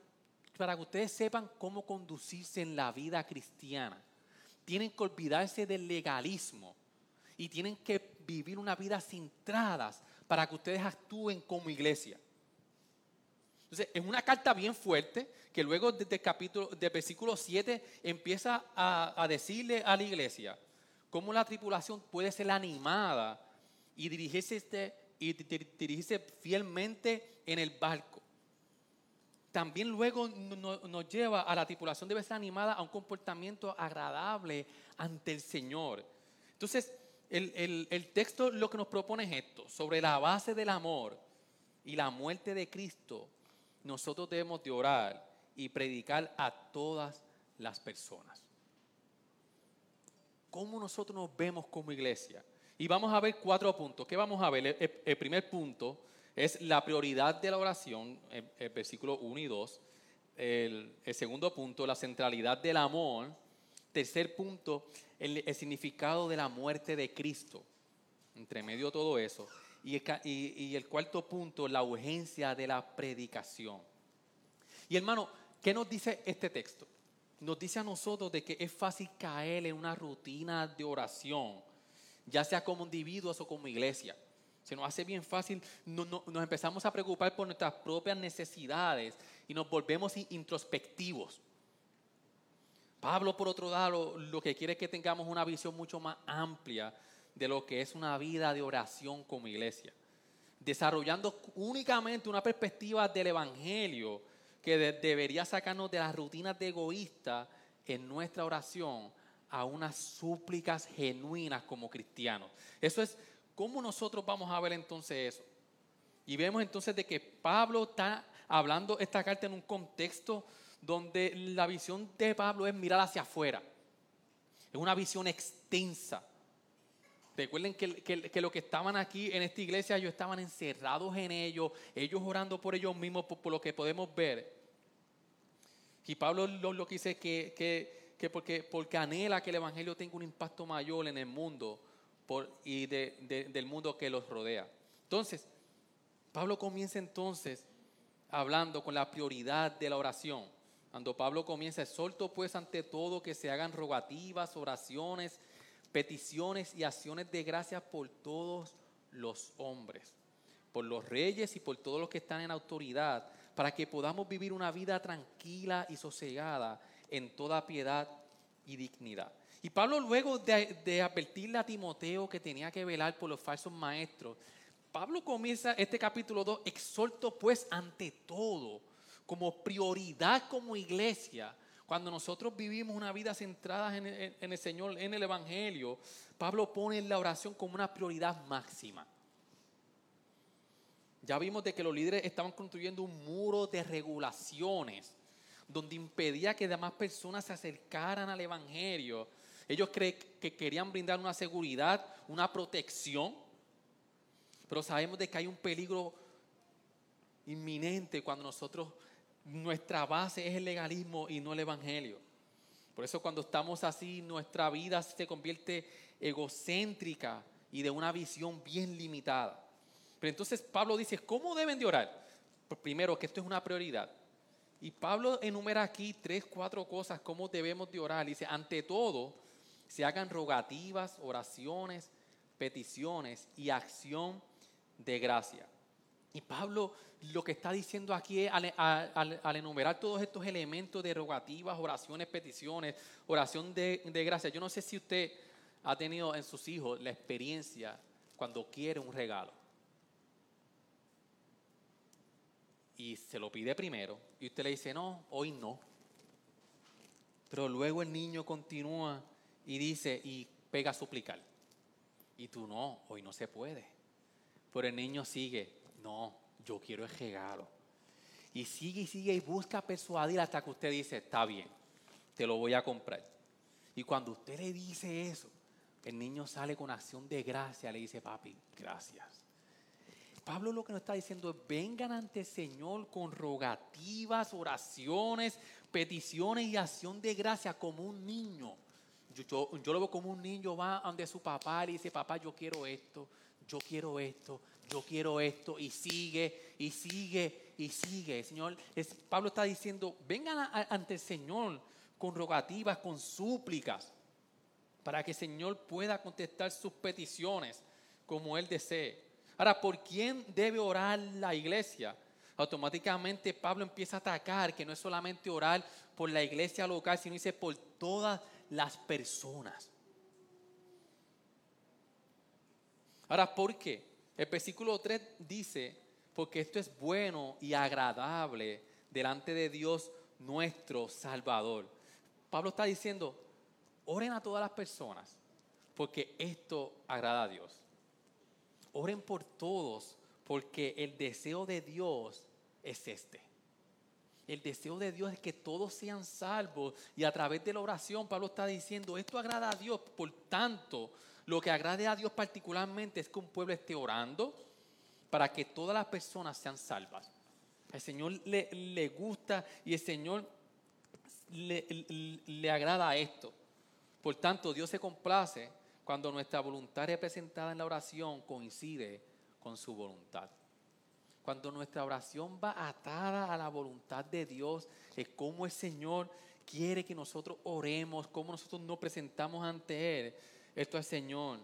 para 0.58 0.76
que 0.76 0.82
ustedes 0.82 1.10
sepan 1.14 1.50
cómo 1.58 1.86
conducirse 1.86 2.62
en 2.62 2.76
la 2.76 2.92
vida 2.92 3.26
cristiana, 3.26 3.98
tienen 4.66 4.92
que 4.92 5.04
olvidarse 5.04 5.66
del 5.66 5.88
legalismo 5.88 6.76
y 7.38 7.48
tienen 7.48 7.78
que 7.78 8.18
vivir 8.28 8.60
una 8.60 8.76
vida 8.76 9.00
sin 9.00 9.32
tradas 9.46 10.04
para 10.28 10.50
que 10.50 10.56
ustedes 10.56 10.82
actúen 10.82 11.40
como 11.40 11.70
iglesia. 11.70 12.20
Entonces, 13.64 13.88
es 13.94 14.06
una 14.06 14.22
carta 14.22 14.54
bien 14.54 14.76
fuerte 14.76 15.32
que 15.54 15.64
luego 15.64 15.94
desde 15.94 16.16
el 16.16 16.22
capítulo, 16.22 16.68
del 16.76 16.90
versículo 16.90 17.38
7 17.38 18.02
empieza 18.04 18.66
a 18.76 19.26
decirle 19.30 19.82
a 19.82 19.96
la 19.96 20.04
iglesia 20.04 20.60
cómo 21.10 21.34
la 21.34 21.46
tripulación 21.46 22.00
puede 22.02 22.32
ser 22.32 22.50
animada 22.52 23.40
y 23.96 24.10
dirigirse, 24.10 24.56
este- 24.58 24.94
y 25.20 25.34
di- 25.34 25.44
di- 25.44 25.68
dirigirse 25.78 26.20
fielmente 26.42 27.42
en 27.46 27.60
el 27.60 27.72
barco. 27.72 28.22
También 29.52 29.90
luego 29.90 30.28
no- 30.30 30.56
no- 30.56 30.88
nos 30.88 31.08
lleva 31.10 31.42
a 31.42 31.56
la 31.56 31.66
tripulación 31.66 32.08
debe 32.08 32.22
ser 32.24 32.34
animada 32.34 32.74
a 32.74 32.82
un 32.82 32.88
comportamiento 32.90 33.76
agradable 33.78 34.66
ante 34.98 35.32
el 35.34 35.42
Señor. 35.42 36.06
Entonces, 36.54 36.94
el, 37.30 37.52
el- 37.56 37.88
el 37.90 38.08
texto 38.14 38.52
lo 38.52 38.70
que 38.70 38.78
nos 38.78 38.88
propone 38.88 39.24
es 39.24 39.44
esto, 39.46 39.68
sobre 39.68 40.02
la 40.02 40.20
base 40.20 40.54
del 40.54 40.70
amor 40.70 41.18
y 41.84 41.96
la 41.96 42.10
muerte 42.12 42.54
de 42.54 42.70
Cristo, 42.70 43.28
nosotros 43.84 44.30
debemos 44.30 44.62
de 44.64 44.72
orar 44.72 45.28
y 45.56 45.70
predicar 45.70 46.34
a 46.38 46.52
todas 46.52 47.24
las 47.58 47.80
personas. 47.80 48.42
¿Cómo 50.50 50.80
nosotros 50.80 51.16
nos 51.16 51.36
vemos 51.36 51.68
como 51.68 51.92
iglesia? 51.92 52.44
Y 52.78 52.88
vamos 52.88 53.14
a 53.14 53.20
ver 53.20 53.36
cuatro 53.36 53.76
puntos. 53.76 54.08
¿Qué 54.08 54.16
vamos 54.16 54.42
a 54.42 54.50
ver? 54.50 54.78
El, 55.06 55.18
primer 55.18 55.50
punto 55.50 56.00
es 56.36 56.62
la 56.62 56.84
prioridad 56.84 57.36
de 57.36 57.52
la 57.52 57.58
oración, 57.58 58.20
el, 58.32 58.70
versículo 58.70 59.18
1 59.18 59.40
y 59.40 59.48
2. 59.48 59.82
El, 60.38 60.96
segundo 61.12 61.54
punto, 61.54 61.86
la 61.86 61.96
centralidad 61.96 62.58
del 62.58 62.78
amor. 62.78 63.32
Tercer 63.92 64.36
punto, 64.36 64.86
el, 65.20 65.44
significado 65.54 66.30
de 66.30 66.38
la 66.38 66.48
muerte 66.48 66.96
de 66.96 67.14
Cristo. 67.14 67.64
Entre 68.36 68.64
medio 68.64 68.88
de 68.88 68.92
todo 68.94 69.20
eso. 69.20 69.48
Y 69.84 69.96
el, 69.96 70.04
y 70.24 70.76
el 70.76 70.88
cuarto 70.88 71.28
punto, 71.28 71.68
la 71.68 71.84
urgencia 71.84 72.56
de 72.56 72.68
la 72.68 72.96
predicación. 72.96 73.82
Y 74.88 74.98
hermano, 74.98 75.30
¿qué 75.62 75.74
nos 75.74 75.88
dice 75.88 76.22
este 76.26 76.50
texto? 76.50 76.88
Nos 77.40 77.58
dice 77.58 77.80
a 77.80 77.84
nosotros 77.84 78.32
de 78.32 78.44
que 78.44 78.58
es 78.60 78.72
fácil 78.72 79.10
caer 79.18 79.66
en 79.66 79.76
una 79.76 79.96
rutina 79.96 80.68
de 80.68 80.84
oración, 80.84 81.62
ya 82.26 82.44
sea 82.44 82.64
como 82.64 82.84
individuos 82.84 83.40
o 83.40 83.48
como 83.48 83.68
iglesia. 83.68 84.16
Se 84.64 84.76
nos 84.76 84.86
hace 84.86 85.04
bien 85.04 85.24
fácil, 85.24 85.62
no- 85.86 86.06
no- 86.06 86.24
nos 86.28 86.44
empezamos 86.44 86.86
a 86.86 86.92
preocupar 86.92 87.36
por 87.36 87.48
nuestras 87.48 87.74
propias 87.76 88.18
necesidades 88.18 89.16
y 89.48 89.54
nos 89.54 89.70
volvemos 89.70 90.16
in- 90.18 90.28
introspectivos. 90.32 91.40
Pablo, 93.00 93.36
por 93.38 93.48
otro 93.48 93.70
lado, 93.72 94.18
lo 94.20 94.42
que 94.42 94.54
quiere 94.54 94.74
es 94.74 94.80
que 94.80 94.90
tengamos 94.90 95.26
una 95.26 95.46
visión 95.46 95.76
mucho 95.76 96.00
más 96.00 96.18
amplia 96.28 96.94
de 97.34 97.48
lo 97.48 97.66
que 97.66 97.80
es 97.82 97.96
una 97.96 98.18
vida 98.18 98.54
de 98.54 98.62
oración 98.62 99.24
como 99.24 99.48
iglesia 99.48 99.94
desarrollando 100.60 101.42
únicamente 101.56 102.28
una 102.28 102.44
perspectiva 102.44 103.08
del 103.08 103.28
Evangelio 103.28 104.22
que 104.70 104.78
de- 104.78 104.94
debería 104.94 105.46
sacarnos 105.46 105.90
de 105.90 105.98
las 105.98 106.16
rutinas 106.16 106.60
de 106.60 106.68
egoísta 106.68 107.50
en 107.88 108.08
nuestra 108.08 108.46
oración 108.46 109.12
a 109.50 109.66
unas 109.66 109.96
súplicas 109.98 110.86
genuinas 110.86 111.64
como 111.64 111.90
cristianos. 111.90 112.52
Eso 112.80 113.02
es 113.02 113.18
cómo 113.56 113.82
nosotros 113.82 114.24
vamos 114.24 114.52
a 114.52 114.60
ver 114.60 114.74
entonces 114.74 115.34
eso. 115.34 115.44
Y 116.28 116.38
vemos 116.38 116.62
entonces 116.62 116.96
de 116.96 117.04
que 117.04 117.20
Pablo 117.20 117.82
está 117.86 118.24
hablando 118.48 119.00
esta 119.00 119.24
carta 119.24 119.48
en 119.48 119.54
un 119.54 119.62
contexto 119.62 120.46
donde 120.80 121.34
la 121.36 121.66
visión 121.66 122.08
de 122.16 122.36
Pablo 122.36 122.68
es 122.68 122.74
mirar 122.76 123.00
hacia 123.00 123.24
afuera. 123.24 123.64
Es 124.72 124.80
una 124.80 124.94
visión 124.94 125.26
extensa. 125.26 126.24
Recuerden 127.36 127.74
que, 127.74 128.04
que, 128.04 128.30
que 128.30 128.40
lo 128.42 128.52
que 128.52 128.60
estaban 128.60 128.96
aquí 128.96 129.32
en 129.32 129.42
esta 129.42 129.62
iglesia, 129.62 129.98
ellos 129.98 130.12
estaban 130.12 130.38
encerrados 130.38 131.18
en 131.18 131.32
ellos, 131.32 131.72
ellos 131.96 132.22
orando 132.24 132.62
por 132.62 132.76
ellos 132.76 132.96
mismos, 132.96 133.26
por 133.26 133.52
lo 133.52 133.60
que 133.60 133.74
podemos 133.74 134.14
ver. 134.14 134.59
Y 136.06 136.16
Pablo 136.16 136.48
lo, 136.48 136.74
lo 136.74 136.88
que 136.88 136.96
dice 136.96 137.18
que, 137.18 137.54
que, 137.56 138.14
que 138.18 138.30
porque, 138.30 138.64
porque 138.64 138.98
anhela 138.98 139.42
que 139.42 139.50
el 139.50 139.58
Evangelio 139.58 139.96
tenga 139.96 140.16
un 140.16 140.24
impacto 140.24 140.66
mayor 140.66 141.08
en 141.08 141.18
el 141.18 141.26
mundo, 141.26 141.80
por, 142.26 142.50
y 142.64 142.86
del 142.86 143.66
mundo 143.66 143.98
que 143.98 144.10
los 144.10 144.28
rodea. 144.28 144.68
Entonces, 145.04 145.48
Pablo 146.32 146.60
comienza 146.60 147.00
entonces 147.00 147.66
hablando 148.30 148.84
con 148.84 148.94
la 148.94 149.10
prioridad 149.10 149.72
de 149.80 149.90
la 149.90 149.98
oración. 149.98 150.46
Cuando 150.92 151.16
Pablo 151.16 151.46
comienza, 151.46 151.82
exhorto 151.82 152.34
pues 152.34 152.56
ante 152.56 152.84
todo 152.84 153.22
que 153.22 153.36
se 153.36 153.50
hagan 153.50 153.72
rogativas, 153.72 154.58
oraciones, 154.58 155.40
peticiones 155.92 156.74
y 156.76 156.84
acciones 156.84 157.32
de 157.32 157.44
gracias 157.44 157.82
por 157.82 158.10
todos 158.10 158.76
los 159.12 159.54
hombres, 159.58 160.16
por 160.72 160.86
los 160.86 161.08
reyes 161.08 161.56
y 161.56 161.60
por 161.60 161.78
todos 161.78 162.00
los 162.00 162.10
que 162.10 162.20
están 162.20 162.42
en 162.42 162.52
autoridad, 162.52 163.28
para 163.60 163.74
que 163.76 163.86
podamos 163.86 164.26
vivir 164.26 164.54
una 164.54 164.72
vida 164.72 165.02
tranquila 165.02 165.86
y 165.90 165.98
sosegada 165.98 166.80
en 167.10 167.36
toda 167.36 167.68
piedad 167.68 168.08
y 168.66 168.78
dignidad. 168.78 169.34
Y 169.62 169.70
Pablo 169.70 170.00
luego 170.00 170.38
de, 170.40 171.02
advertirle 171.02 171.58
a 171.58 171.66
Timoteo 171.66 172.30
que 172.30 172.40
tenía 172.40 172.72
que 172.72 172.86
velar 172.86 173.20
por 173.20 173.30
los 173.30 173.42
falsos 173.42 173.74
maestros, 173.74 174.38
Pablo 174.94 175.26
comienza 175.26 175.74
este 175.74 176.00
capítulo 176.00 176.46
2, 176.46 176.62
exhorto 176.64 177.38
pues 177.38 177.68
ante 177.70 178.12
todo, 178.26 178.80
como 179.26 179.62
prioridad 179.62 180.48
como 180.48 180.78
iglesia, 180.78 181.54
cuando 181.86 182.10
nosotros 182.10 182.56
vivimos 182.56 182.96
una 182.96 183.12
vida 183.12 183.34
centrada 183.34 183.98
en 183.98 184.06
el, 184.40 184.58
Señor, 184.58 184.98
en 184.98 185.14
el 185.14 185.24
Evangelio, 185.24 186.00
Pablo 186.38 186.72
pone 186.72 187.02
la 187.02 187.20
oración 187.20 187.54
como 187.56 187.76
una 187.76 187.94
prioridad 187.94 188.42
máxima. 188.46 189.06
Ya 191.22 191.38
vimos 191.38 191.64
de 191.64 191.74
que 191.74 191.84
los 191.84 191.94
líderes 191.94 192.24
estaban 192.24 192.52
construyendo 192.52 193.04
un 193.04 193.24
muro 193.26 193.68
de 193.68 193.84
regulaciones 193.84 195.16
donde 195.70 195.96
impedía 195.96 196.56
que 196.56 196.68
demás 196.68 196.92
personas 196.94 197.46
se 197.46 197.54
acercaran 197.54 198.28
al 198.28 198.42
Evangelio. 198.42 199.28
Ellos 199.68 199.90
creen 199.94 200.16
que 200.42 200.52
querían 200.52 200.92
brindar 200.92 201.20
una 201.20 201.34
seguridad, 201.34 202.04
una 202.28 202.52
protección, 202.52 203.36
pero 204.68 204.82
sabemos 204.82 205.20
de 205.20 205.30
que 205.30 205.38
hay 205.38 205.46
un 205.46 205.56
peligro 205.56 206.12
inminente 207.46 208.24
cuando 208.24 208.44
nosotros, 208.44 208.92
nuestra 209.46 210.06
base 210.08 210.48
es 210.48 210.56
el 210.56 210.66
legalismo 210.66 211.30
y 211.30 211.40
no 211.40 211.54
el 211.54 211.60
Evangelio. 211.60 212.18
Por 212.96 213.06
eso 213.06 213.22
cuando 213.22 213.42
estamos 213.42 213.84
así, 213.84 214.24
nuestra 214.24 214.72
vida 214.72 215.02
se 215.04 215.28
convierte 215.28 215.86
egocéntrica 216.20 217.44
y 217.72 217.84
de 217.84 217.92
una 217.92 218.12
visión 218.12 218.64
bien 218.64 218.98
limitada. 218.98 219.69
Pero 220.20 220.30
entonces 220.30 220.62
Pablo 220.62 220.98
dice, 220.98 221.18
¿cómo 221.20 221.56
deben 221.56 221.80
de 221.80 221.86
orar? 221.86 222.28
Pues 222.68 222.80
primero, 222.80 223.18
que 223.18 223.26
esto 223.26 223.40
es 223.40 223.46
una 223.46 223.64
prioridad. 223.64 224.10
Y 224.82 224.92
Pablo 224.92 225.40
enumera 225.42 225.84
aquí 225.84 226.14
tres, 226.14 226.46
cuatro 226.46 226.86
cosas, 226.88 227.20
cómo 227.20 227.48
debemos 227.48 227.92
de 227.92 228.00
orar. 228.00 228.26
Dice, 228.26 228.46
ante 228.46 228.84
todo, 228.84 229.34
se 229.88 230.06
hagan 230.06 230.30
rogativas, 230.30 231.18
oraciones, 231.22 232.12
peticiones 232.58 233.48
y 233.58 233.70
acción 233.70 234.42
de 234.98 235.20
gracia. 235.20 235.66
Y 236.34 236.42
Pablo 236.42 236.94
lo 237.34 237.44
que 237.44 237.52
está 237.52 237.72
diciendo 237.72 238.14
aquí 238.14 238.46
es, 238.46 238.52
al, 238.54 239.56
enumerar 239.56 240.00
todos 240.00 240.22
estos 240.22 240.46
elementos 240.46 241.04
de 241.04 241.14
rogativas, 241.14 241.78
oraciones, 241.78 242.28
peticiones, 242.28 242.96
oración 243.28 243.74
de, 243.74 244.02
de 244.06 244.24
gracia, 244.24 244.50
yo 244.50 244.62
no 244.62 244.70
sé 244.70 244.82
si 244.82 244.98
usted 244.98 245.32
ha 245.84 245.98
tenido 245.98 246.34
en 246.36 246.44
sus 246.44 246.68
hijos 246.68 247.00
la 247.02 247.10
experiencia 247.10 248.00
cuando 248.36 248.70
quiere 248.70 249.00
un 249.00 249.14
regalo. 249.14 249.59
Y 253.00 253.16
se 253.16 253.40
lo 253.40 253.50
pide 253.50 253.74
primero 253.76 254.20
y 254.42 254.48
usted 254.48 254.62
le 254.62 254.72
dice, 254.72 254.94
no, 254.94 255.24
hoy 255.32 255.52
no. 255.52 255.80
Pero 257.50 257.70
luego 257.70 258.02
el 258.02 258.12
niño 258.12 258.46
continúa 258.46 259.24
y 259.66 259.78
dice 259.78 260.20
y 260.22 260.46
pega 260.70 260.92
a 260.92 260.94
suplicar. 260.94 261.40
Y 262.38 262.50
tú 262.50 262.68
no, 262.68 263.04
hoy 263.08 263.22
no 263.22 263.32
se 263.32 263.48
puede. 263.48 263.86
Pero 264.74 264.86
el 264.86 264.96
niño 264.98 265.24
sigue, 265.24 265.80
no, 266.04 266.36
yo 266.66 266.82
quiero 266.82 267.06
el 267.06 267.10
regalo. 267.10 267.70
Y 268.54 268.66
sigue 268.66 269.02
y 269.02 269.08
sigue 269.08 269.34
y 269.34 269.40
busca 269.40 269.82
persuadir 269.82 270.42
hasta 270.42 270.62
que 270.62 270.70
usted 270.70 270.92
dice, 270.92 271.18
está 271.18 271.46
bien, 271.46 271.70
te 272.36 272.46
lo 272.46 272.58
voy 272.58 272.74
a 272.74 272.84
comprar. 272.84 273.26
Y 273.96 274.04
cuando 274.04 274.32
usted 274.32 274.60
le 274.60 274.74
dice 274.74 275.30
eso, 275.30 275.50
el 276.04 276.20
niño 276.20 276.46
sale 276.46 276.76
con 276.76 276.92
acción 276.92 277.30
de 277.30 277.44
gracia, 277.44 277.94
le 277.94 278.00
dice, 278.00 278.22
papi, 278.22 278.58
gracias. 278.76 279.39
Pablo 280.50 280.72
lo 280.72 280.84
que 280.84 280.92
nos 280.92 281.02
está 281.02 281.14
diciendo 281.14 281.52
es, 281.52 281.56
vengan 281.68 282.12
ante 282.12 282.40
el 282.40 282.46
Señor 282.48 283.08
con 283.12 283.32
rogativas, 283.32 284.52
oraciones, 284.52 285.60
peticiones 285.92 286.66
y 286.66 286.76
acción 286.76 287.22
de 287.22 287.36
gracia 287.36 287.76
como 287.76 288.02
un 288.02 288.26
niño. 288.26 288.76
Yo, 289.48 289.70
lo 289.72 290.00
veo 290.00 290.10
como 290.10 290.32
un 290.32 290.42
niño 290.42 290.76
va 290.76 291.02
ante 291.02 291.28
su 291.28 291.40
papá 291.40 291.84
y 291.84 291.92
dice, 291.92 292.10
papá, 292.10 292.38
yo 292.38 292.52
quiero 292.56 292.88
esto, 292.88 293.28
yo 293.68 293.78
quiero 293.78 294.20
esto, 294.20 294.60
yo 294.90 295.04
quiero 295.04 295.40
esto, 295.40 295.78
y 295.78 295.92
sigue, 295.92 296.74
y 296.80 296.90
sigue, 296.90 297.74
y 297.78 297.90
sigue. 297.90 298.44
Señor, 298.44 298.76
Pablo 299.30 299.50
está 299.50 299.62
diciendo, 299.62 300.16
vengan 300.28 300.68
ante 300.90 301.14
el 301.14 301.20
Señor 301.20 301.80
con 302.18 302.34
rogativas, 302.34 302.98
con 302.98 303.20
súplicas, 303.20 304.12
para 305.04 305.22
que 305.24 305.30
el 305.30 305.38
Señor 305.38 305.78
pueda 305.78 306.20
contestar 306.20 306.72
sus 306.72 306.94
peticiones 306.94 307.84
como 308.26 308.58
Él 308.58 308.68
desee. 308.68 309.29
Ahora, 309.60 309.82
¿por 309.82 310.02
quién 310.02 310.46
debe 310.56 310.80
orar 310.80 311.20
la 311.20 311.54
iglesia? 311.54 312.16
Automáticamente 312.56 313.54
Pablo 313.54 313.84
empieza 313.84 314.16
a 314.16 314.20
atacar 314.20 314.74
que 314.74 314.86
no 314.86 314.94
es 314.94 315.00
solamente 315.00 315.50
orar 315.50 315.86
por 316.16 316.30
la 316.30 316.42
iglesia 316.42 316.88
local, 316.88 317.18
sino 317.18 317.34
dice 317.34 317.52
por 317.52 317.76
todas 317.76 318.40
las 318.70 318.96
personas. 318.96 319.92
Ahora, 323.28 323.54
¿por 323.54 323.78
qué? 323.78 324.02
El 324.38 324.46
versículo 324.46 324.98
3 324.98 325.22
dice, 325.40 325.94
porque 326.34 326.62
esto 326.62 326.80
es 326.80 326.98
bueno 326.98 327.58
y 327.60 327.74
agradable 327.74 328.82
delante 329.10 329.54
de 329.54 329.68
Dios 329.68 330.10
nuestro 330.40 331.10
Salvador. 331.10 331.86
Pablo 332.50 332.70
está 332.70 332.86
diciendo, 332.86 333.38
oren 334.06 334.32
a 334.32 334.42
todas 334.42 334.62
las 334.62 334.72
personas, 334.72 335.36
porque 335.96 336.34
esto 336.40 336.94
agrada 337.10 337.44
a 337.44 337.48
Dios. 337.50 337.79
Oren 338.94 339.22
por 339.22 339.44
todos, 339.44 340.18
porque 340.46 340.96
el 340.98 341.18
deseo 341.18 341.66
de 341.66 341.82
Dios 341.82 342.44
es 342.84 343.08
este. 343.08 343.42
El 344.48 344.62
deseo 344.62 344.98
de 344.98 345.12
Dios 345.12 345.32
es 345.32 345.40
que 345.40 345.54
todos 345.54 345.94
sean 345.94 346.26
salvos 346.26 346.96
y 347.16 347.24
a 347.24 347.32
través 347.32 347.64
de 347.64 347.72
la 347.72 347.82
oración 347.82 348.28
Pablo 348.28 348.48
está 348.48 348.66
diciendo, 348.66 349.16
esto 349.16 349.38
agrada 349.38 349.70
a 349.70 349.76
Dios, 349.76 350.00
por 350.18 350.32
tanto, 350.50 351.12
lo 351.46 351.62
que 351.62 351.70
agrade 351.70 352.08
a 352.08 352.16
Dios 352.16 352.32
particularmente 352.32 353.20
es 353.20 353.30
que 353.30 353.38
un 353.38 353.48
pueblo 353.48 353.74
esté 353.74 353.94
orando 353.94 354.54
para 355.30 355.52
que 355.52 355.66
todas 355.66 355.94
las 355.94 356.06
personas 356.06 356.58
sean 356.58 356.80
salvas. 356.80 357.32
El 357.92 358.02
Señor 358.02 358.32
le, 358.46 359.10
gusta 359.10 359.66
y 359.86 359.94
el 359.94 360.00
Señor 360.00 360.48
le, 361.52 361.86
le 362.48 362.72
agrada 362.72 363.16
esto. 363.16 363.54
Por 364.22 364.36
tanto, 364.36 364.74
Dios 364.74 364.90
se 364.90 365.00
complace 365.00 365.70
cuando 366.10 366.32
nuestra 366.32 366.60
voluntad 366.60 367.06
representada 367.06 367.72
en 367.72 367.78
la 367.78 367.86
oración 367.86 368.42
coincide 368.42 369.22
con 369.60 369.78
su 369.78 369.94
voluntad. 369.94 370.50
Cuando 371.44 371.72
nuestra 371.72 372.04
oración 372.04 372.60
va 372.60 372.88
atada 372.88 373.54
a 373.54 373.56
la 373.56 373.70
voluntad 373.70 374.26
de 374.26 374.44
Dios, 374.48 374.88
es 375.16 375.30
como 375.30 375.66
el 375.66 375.72
Señor 375.72 376.28
quiere 376.66 377.06
que 377.06 377.14
nosotros 377.14 377.60
oremos, 377.64 378.28
como 378.28 378.54
nosotros 378.54 378.82
nos 378.82 378.98
presentamos 378.98 379.64
ante 379.64 380.20
Él. 380.20 380.34
Esto 380.76 380.98
al 380.98 381.04
Señor 381.04 381.60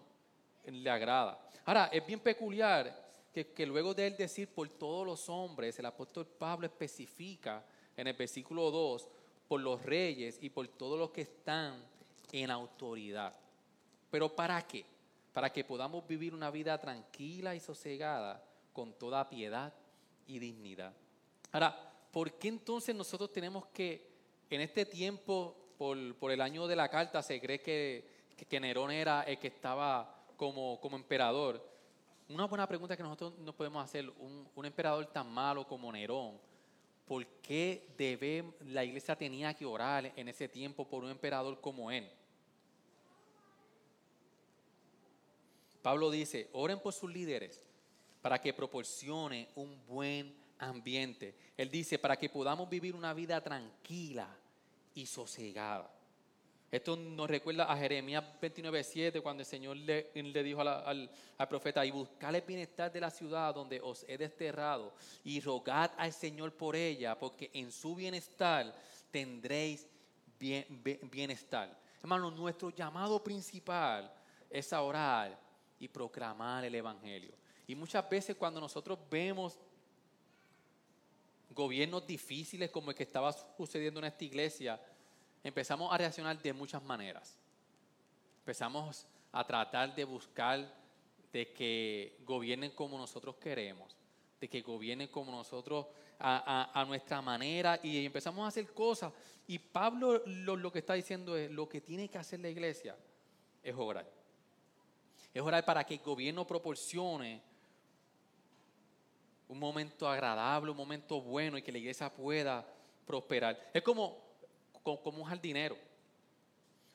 le 0.63 0.89
agrada. 0.91 1.49
Ahora, 1.65 1.85
es 1.91 2.05
bien 2.05 2.19
peculiar 2.19 3.03
que, 3.33 3.47
que, 3.47 3.65
luego 3.65 3.95
de 3.95 4.05
él 4.05 4.15
decir 4.15 4.47
por 4.47 4.69
todos 4.69 5.07
los 5.07 5.27
hombres, 5.27 5.79
el 5.79 5.87
apóstol 5.87 6.27
Pablo 6.27 6.67
especifica 6.67 7.65
en 7.97 8.05
el 8.05 8.13
versículo 8.13 8.69
2 8.69 9.07
por 9.47 9.59
los 9.59 9.81
reyes 9.81 10.37
y 10.39 10.51
por 10.51 10.67
todos 10.67 10.99
los 10.99 11.09
que 11.09 11.21
están 11.21 11.83
en 12.31 12.51
autoridad. 12.51 13.33
¿Pero 14.15 14.33
para 14.33 14.65
qué? 14.65 14.85
Para 15.33 15.51
que 15.51 15.65
podamos 15.65 16.07
vivir 16.07 16.33
una 16.33 16.49
vida 16.49 16.79
tranquila 16.79 17.53
y 17.53 17.59
sosegada 17.59 18.41
con 18.71 18.93
toda 18.93 19.27
piedad 19.27 19.73
y 20.25 20.39
dignidad. 20.39 20.93
Ahora, 21.51 21.75
¿por 22.13 22.31
qué 22.35 22.47
entonces 22.47 22.95
nosotros 22.95 23.33
tenemos 23.33 23.65
que, 23.73 24.09
en 24.49 24.61
este 24.61 24.85
tiempo, 24.85 25.73
por, 25.77 26.31
el 26.31 26.39
año 26.39 26.65
de 26.65 26.77
la 26.77 26.87
carta, 26.87 27.21
se 27.21 27.41
cree 27.41 27.61
que, 27.61 28.07
que, 28.47 28.57
Nerón 28.57 28.89
era 28.89 29.23
el 29.23 29.37
que 29.37 29.47
estaba 29.47 30.23
como, 30.37 30.79
como 30.79 30.95
emperador? 30.95 31.61
Una 32.29 32.45
buena 32.45 32.65
pregunta 32.65 32.95
que 32.95 33.03
nosotros 33.03 33.37
nos 33.39 33.53
podemos 33.53 33.83
hacer, 33.83 34.09
un, 34.11 34.47
un 34.55 34.65
emperador 34.65 35.07
tan 35.07 35.29
malo 35.29 35.67
como 35.67 35.91
Nerón, 35.91 36.39
¿por 37.05 37.27
qué 37.41 37.89
debe, 37.97 38.45
la 38.61 38.85
iglesia 38.85 39.17
tenía 39.17 39.53
que 39.53 39.65
orar 39.65 40.13
en 40.15 40.29
ese 40.29 40.47
tiempo 40.47 40.87
por 40.87 41.03
un 41.03 41.09
emperador 41.09 41.59
como 41.59 41.91
él? 41.91 42.09
Pablo 45.85 46.09
dice, 46.09 46.49
oren 46.53 46.79
por 46.79 46.93
sus 46.93 47.13
líderes 47.13 47.61
para 48.19 48.41
que 48.41 48.55
proporcione 48.55 49.49
un 49.53 49.85
buen 49.85 50.35
ambiente. 50.57 51.35
Él 51.55 51.69
dice, 51.69 51.99
para 51.99 52.17
que 52.17 52.27
podamos 52.27 52.67
vivir 52.67 52.95
una 52.95 53.13
vida 53.13 53.39
tranquila 53.39 54.27
y 54.95 55.05
sosegada. 55.05 55.87
Esto 56.71 56.95
nos 56.97 57.29
recuerda 57.29 57.71
a 57.71 57.77
Jeremías 57.77 58.23
29:7 58.41 59.21
cuando 59.21 59.41
el 59.41 59.45
Señor 59.45 59.77
le, 59.77 60.09
dijo 60.43 60.61
al, 60.61 61.07
profeta, 61.47 61.85
y 61.85 61.91
buscad 61.91 62.33
el 62.33 62.41
bienestar 62.41 62.91
de 62.91 63.01
la 63.01 63.11
ciudad 63.11 63.53
donde 63.53 63.79
os 63.79 64.05
he 64.07 64.17
desterrado 64.17 64.91
y 65.23 65.39
rogad 65.39 65.91
al 65.97 66.11
Señor 66.13 66.51
por 66.53 66.75
ella, 66.75 67.15
porque 67.15 67.51
en 67.53 67.71
su 67.71 67.93
bienestar 67.93 68.75
tendréis 69.11 69.87
bien, 70.39 70.65
bienestar. 71.11 71.79
Hermano, 72.01 72.31
nuestro 72.31 72.71
llamado 72.71 73.23
principal 73.23 74.11
es 74.49 74.73
a 74.73 74.81
orar 74.81 75.44
y 75.85 75.87
proclamar 75.87 76.65
el 76.65 76.73
Evangelio. 76.73 77.33
Y 77.67 77.75
muchas 77.75 78.09
veces 78.09 78.35
cuando 78.35 78.59
nosotros 78.59 78.97
vemos 79.09 79.59
gobiernos 81.51 82.05
difíciles 82.05 82.71
como 82.71 82.89
el 82.89 82.97
que 82.97 83.03
estaba 83.03 83.31
sucediendo 83.31 83.99
en 83.99 84.07
esta 84.07 84.23
iglesia, 84.23 84.81
empezamos 85.43 85.93
a 85.93 85.97
reaccionar 85.97 86.41
de 86.41 86.53
muchas 86.53 86.81
maneras. 86.83 87.37
Empezamos 88.39 89.05
a 89.31 89.45
tratar 89.45 89.95
de 89.95 90.03
buscar 90.03 90.73
de 91.31 91.53
que 91.53 92.17
gobiernen 92.25 92.71
como 92.71 92.97
nosotros 92.97 93.35
queremos, 93.35 93.95
de 94.41 94.49
que 94.49 94.61
gobiernen 94.61 95.07
como 95.09 95.31
nosotros 95.31 95.85
a, 96.17 96.83
nuestra 96.87 97.21
manera 97.21 97.79
y 97.83 98.05
empezamos 98.05 98.43
a 98.43 98.47
hacer 98.47 98.73
cosas. 98.73 99.13
Y 99.45 99.59
Pablo 99.59 100.23
lo, 100.25 100.55
lo 100.55 100.71
que 100.71 100.79
está 100.79 100.95
diciendo 100.95 101.37
es, 101.37 101.51
lo 101.51 101.69
que 101.69 101.81
tiene 101.81 102.09
que 102.09 102.17
hacer 102.17 102.39
la 102.39 102.49
iglesia 102.49 102.95
es 103.61 103.75
orar. 103.75 104.24
Es 105.35 105.41
orar 105.41 105.63
para 105.63 105.83
que 105.83 105.93
el 105.93 105.99
gobierno 105.99 106.47
proporcione 106.47 107.43
un 109.47 109.59
momento 109.59 110.09
agradable, 110.09 110.71
un 110.71 110.77
momento 110.77 111.21
bueno 111.21 111.59
y 111.59 111.61
que 111.61 111.71
la 111.71 111.77
iglesia 111.77 112.11
pueda 112.11 112.65
prosperar. 113.05 113.69
Es 113.71 113.83
como 113.83 114.25
como 114.85 115.19
un 115.19 115.25
jardinero. 115.25 115.77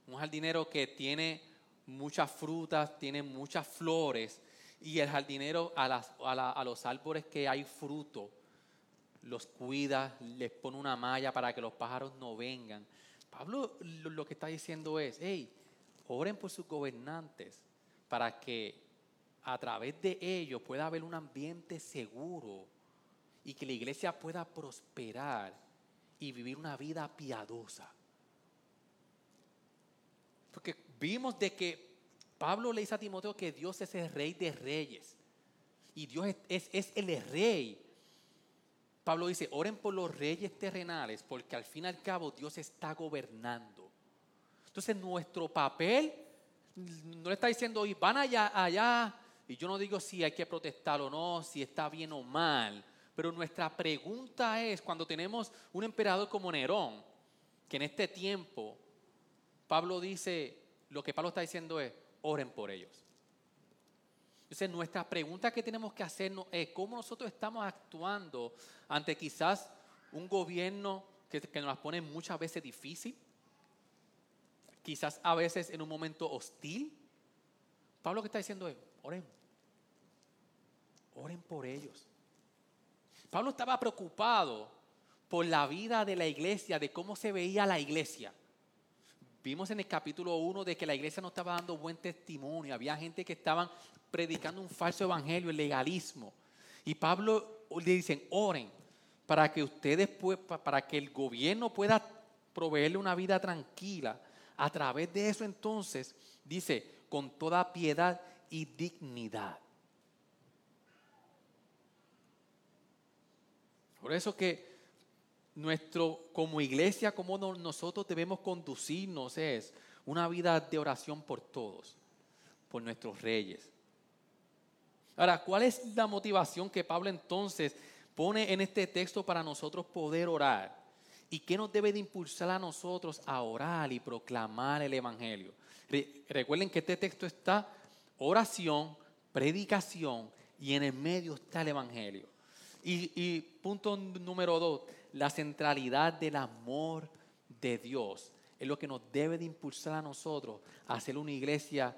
Un 0.06 0.16
jardinero 0.16 0.68
que 0.68 0.87
tiene 0.87 1.42
muchas 1.87 2.30
frutas, 2.30 2.97
tiene 2.99 3.23
muchas 3.23 3.66
flores, 3.66 4.40
y 4.80 4.99
el 5.00 5.09
jardinero 5.09 5.73
a, 5.76 6.64
los 6.64 6.87
árboles 6.87 7.26
que 7.26 7.49
hay 7.49 7.64
fruto, 7.64 8.30
los 9.23 9.47
cuida, 9.47 10.16
les 10.20 10.50
pone 10.50 10.76
una 10.78 10.97
malla 10.97 11.32
para 11.32 11.52
que 11.54 11.61
los 11.61 11.73
pájaros 11.73 12.14
no 12.14 12.37
vengan. 12.37 12.87
Pablo 13.28 13.76
lo, 13.80 14.25
que 14.25 14.35
está 14.35 14.47
diciendo 14.47 14.99
es, 14.99 15.18
hey, 15.20 15.52
oren 16.09 16.37
por 16.37 16.50
sus 16.50 16.66
gobernantes 16.66 17.61
para 18.11 18.40
que 18.40 18.75
a 19.45 19.57
través 19.57 20.02
de 20.02 20.19
ellos 20.21 20.61
pueda 20.61 20.87
haber 20.87 21.05
un 21.05 21.14
ambiente 21.14 21.79
seguro 21.79 22.67
y 23.45 23.55
que 23.55 23.64
la 23.64 23.73
iglesia 23.73 24.19
pueda 24.19 24.45
prosperar 24.45 25.57
y 26.19 26.33
vivir 26.33 26.57
una 26.59 26.76
vida 26.76 27.09
piadosa. 27.17 27.88
Porque 30.50 30.75
vimos 30.99 31.38
de 31.38 31.55
que 31.55 31.88
Pablo 32.37 32.73
le 32.73 32.81
dice 32.81 32.97
a 32.97 32.99
Timoteo 32.99 33.37
que 33.37 33.52
Dios 33.52 33.81
es 33.81 33.95
el 33.95 34.11
rey 34.11 34.35
de 34.35 34.50
reyes. 34.50 35.17
Y 35.95 36.07
Dios 36.07 36.35
es, 36.49 36.69
es, 36.73 36.93
el 36.97 37.23
rey. 37.31 37.81
Pablo 39.05 39.29
dice, 39.29 39.49
oren 39.52 39.76
por 39.76 39.95
los 39.95 40.12
reyes 40.12 40.59
terrenales, 40.59 41.23
porque 41.23 41.55
al 41.55 41.64
fin 41.64 41.85
y 41.85 41.88
al 41.88 42.02
cabo 42.02 42.33
Dios 42.33 42.59
está 42.59 42.93
gobernando. 42.93 43.88
Entonces 44.67 44.97
nuestro 44.97 45.49
papel, 45.49 46.12
no 47.04 47.28
le 47.28 47.34
está 47.34 47.46
diciendo, 47.46 47.84
y 47.87 47.94
van 47.94 48.16
allá, 48.16 48.52
allá, 48.54 49.14
y 49.49 49.56
yo 49.56 49.66
no 49.68 49.78
digo 49.78 49.99
si 49.99 50.22
hay 50.22 50.32
que 50.32 50.46
protestar 50.46 51.00
o 51.00 51.10
no, 51.10 51.42
si 51.42 51.62
está 51.62 51.88
bien 51.88 52.12
o 52.12 52.22
mal. 52.22 52.84
Pero 53.14 53.32
nuestra 53.32 53.75
pregunta 53.76 54.62
es, 54.62 54.80
cuando 54.80 55.06
tenemos 55.06 55.52
un 55.72 55.84
emperador 55.84 56.28
como 56.28 56.50
Nerón, 56.52 57.02
que 57.68 57.76
en 57.76 57.82
este 57.82 58.08
tiempo, 58.08 58.78
Pablo 59.66 60.00
dice, 60.00 60.56
lo 60.90 61.02
que 61.02 61.14
Pablo 61.14 61.28
está 61.28 61.40
diciendo 61.40 61.80
es, 61.80 61.92
oren 62.22 62.50
por 62.50 62.70
ellos. 62.70 63.04
Entonces 64.42 64.70
nuestra 64.70 65.08
pregunta 65.08 65.52
que 65.52 65.62
tenemos 65.62 65.92
que 65.92 66.02
hacernos 66.02 66.46
es 66.50 66.71
cómo 66.71 66.97
nosotros 66.97 67.30
estamos 67.30 67.64
actuando 67.64 68.54
ante 68.88 69.16
quizás 69.16 69.71
un 70.12 70.28
gobierno 70.28 71.04
que, 71.28 71.40
que 71.40 71.60
nos 71.60 71.69
las 71.69 71.78
pone 71.78 72.00
muchas 72.00 72.38
veces 72.38 72.62
difícil, 72.62 73.16
quizás 74.91 75.21
a 75.23 75.37
veces 75.37 75.71
en 75.71 75.81
un 75.81 75.89
momento 75.89 76.29
hostil. 76.29 76.93
Pablo 78.03 78.17
lo 78.17 78.23
que 78.23 78.26
está 78.26 78.39
diciendo 78.39 78.69
oren, 79.05 79.25
oren 81.15 81.41
por 81.43 81.65
ellos. 81.65 82.09
Pablo 83.31 83.50
estaba 83.50 83.79
preocupado 83.79 84.69
por 85.29 85.47
la 85.47 85.69
vida 85.69 86.05
de 86.05 86.17
la 86.17 86.26
iglesia, 86.26 86.81
de 86.81 86.91
cómo 86.91 87.15
se 87.15 87.31
veía 87.31 87.67
la 87.67 87.79
iglesia. 87.79 88.35
Vimos 89.45 89.71
en 89.71 89.79
el 89.79 89.87
capítulo 89.87 90.35
1 90.39 90.65
de 90.65 90.76
que 90.76 90.87
la 90.87 90.97
iglesia 90.97 91.23
no 91.23 91.29
estaba 91.29 91.55
dando 91.55 91.79
buen 91.79 91.97
testimonio, 91.97 92.75
había 92.75 92.97
gente 92.97 93.25
que 93.25 93.35
estaban 93.35 93.71
predicando 94.11 94.61
un 94.61 94.69
falso 94.69 95.05
evangelio, 95.05 95.50
el 95.50 95.57
legalismo. 95.57 96.33
Y 96.85 96.97
Pablo 96.97 97.61
le 97.71 97.93
dicen, 97.93 98.25
oren 98.31 98.69
para 99.25 99.53
que 99.53 99.63
ustedes, 99.63 100.09
para 100.65 100.85
que 100.85 100.99
el 100.99 101.11
gobierno 101.11 101.73
pueda 101.73 102.05
proveerle 102.53 102.97
una 102.97 103.15
vida 103.15 103.39
tranquila. 103.39 104.21
A 104.62 104.68
través 104.68 105.10
de 105.14 105.26
eso 105.26 105.42
entonces, 105.42 106.14
dice, 106.44 106.84
con 107.08 107.30
toda 107.30 107.73
piedad 107.73 108.20
y 108.50 108.66
dignidad. 108.66 109.58
Por 114.02 114.12
eso 114.12 114.36
que 114.36 114.80
nuestro, 115.54 116.26
como 116.34 116.60
iglesia, 116.60 117.10
como 117.14 117.38
nosotros 117.38 118.06
debemos 118.06 118.40
conducirnos 118.40 119.38
es 119.38 119.73
una 120.04 120.28
vida 120.28 120.60
de 120.60 120.78
oración 120.78 121.23
por 121.23 121.40
todos, 121.40 121.96
por 122.68 122.82
nuestros 122.82 123.18
reyes. 123.23 123.66
Ahora, 125.16 125.42
¿cuál 125.42 125.62
es 125.62 125.86
la 125.96 126.06
motivación 126.06 126.68
que 126.68 126.84
Pablo 126.84 127.08
entonces 127.08 127.75
pone 128.14 128.52
en 128.52 128.60
este 128.60 128.86
texto 128.86 129.25
para 129.25 129.42
nosotros 129.42 129.86
poder 129.86 130.28
orar? 130.28 130.79
¿Y 131.30 131.38
qué 131.40 131.56
nos 131.56 131.73
debe 131.73 131.93
de 131.93 132.00
impulsar 132.00 132.50
a 132.50 132.58
nosotros 132.58 133.23
a 133.25 133.43
orar 133.43 133.93
y 133.93 134.00
proclamar 134.00 134.82
el 134.82 134.93
Evangelio? 134.93 135.54
recuerden 136.28 136.71
que 136.71 136.78
este 136.78 136.97
texto 136.97 137.26
está 137.26 137.69
oración, 138.19 138.97
predicación 139.32 140.30
y 140.60 140.75
en 140.75 140.84
el 140.84 140.93
medio 140.93 141.34
está 141.34 141.62
el 141.62 141.69
Evangelio. 141.69 142.28
Y, 142.82 143.40
punto 143.62 143.97
número 143.97 144.58
dos, 144.58 144.82
la 145.12 145.30
centralidad 145.30 146.14
del 146.14 146.36
amor 146.36 147.08
de 147.60 147.78
Dios 147.78 148.32
es 148.58 148.69
lo 148.69 148.78
que 148.78 148.86
nos 148.86 149.00
debe 149.12 149.36
de 149.36 149.45
impulsar 149.45 149.95
a 149.95 150.02
nosotros 150.02 150.60
a 150.86 151.00
ser 151.00 151.19
una 151.19 151.32
iglesia 151.32 151.97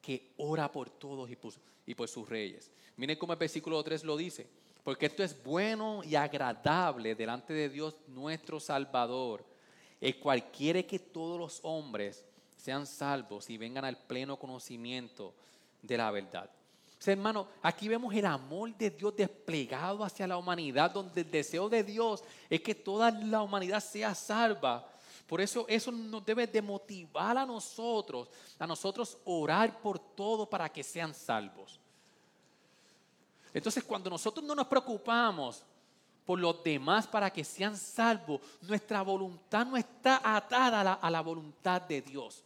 que 0.00 0.32
ora 0.38 0.70
por 0.70 0.90
todos 0.90 1.30
y 1.30 1.36
por, 1.36 1.52
y 1.86 1.94
por 1.94 2.08
sus 2.08 2.28
reyes. 2.28 2.70
Miren 2.96 3.18
cómo 3.18 3.32
el 3.32 3.38
versículo 3.38 3.82
3 3.82 4.04
lo 4.04 4.16
dice. 4.16 4.48
Porque 4.84 5.06
esto 5.06 5.24
es 5.24 5.42
bueno 5.42 6.02
y 6.04 6.14
agradable 6.14 7.16
delante 7.16 7.52
de 7.52 7.68
Dios 7.68 7.96
nuestro 8.06 8.60
Salvador, 8.60 9.44
el 10.00 10.20
cual 10.20 10.52
quiere 10.52 10.86
que 10.86 11.00
todos 11.00 11.38
los 11.38 11.58
hombres 11.64 12.24
sean 12.56 12.86
salvos 12.86 13.50
y 13.50 13.58
vengan 13.58 13.84
al 13.84 13.96
pleno 13.96 14.38
conocimiento 14.38 15.34
de 15.82 15.96
la 15.96 16.10
verdad 16.12 16.48
hermano, 17.12 17.48
aquí 17.62 17.88
vemos 17.88 18.14
el 18.14 18.26
amor 18.26 18.74
de 18.76 18.90
Dios 18.90 19.14
desplegado 19.16 20.04
hacia 20.04 20.26
la 20.26 20.36
humanidad, 20.36 20.90
donde 20.90 21.20
el 21.20 21.30
deseo 21.30 21.68
de 21.68 21.82
Dios 21.82 22.22
es 22.48 22.60
que 22.60 22.74
toda 22.74 23.10
la 23.10 23.42
humanidad 23.42 23.80
sea 23.80 24.14
salva. 24.14 24.88
Por 25.26 25.40
eso 25.40 25.64
eso 25.68 25.90
nos 25.90 26.24
debe 26.24 26.46
de 26.46 26.62
motivar 26.62 27.36
a 27.36 27.46
nosotros, 27.46 28.28
a 28.58 28.66
nosotros 28.66 29.18
orar 29.24 29.80
por 29.80 29.98
todo 29.98 30.48
para 30.48 30.68
que 30.68 30.82
sean 30.82 31.14
salvos. 31.14 31.80
Entonces 33.54 33.84
cuando 33.84 34.10
nosotros 34.10 34.44
no 34.44 34.54
nos 34.54 34.66
preocupamos 34.66 35.62
por 36.26 36.40
los 36.40 36.62
demás 36.64 37.06
para 37.06 37.30
que 37.30 37.44
sean 37.44 37.76
salvos, 37.76 38.40
nuestra 38.62 39.00
voluntad 39.02 39.64
no 39.64 39.76
está 39.76 40.20
atada 40.24 40.94
a 40.94 41.10
la, 41.10 41.20
voluntad 41.20 41.80
de 41.82 42.02
Dios. 42.02 42.42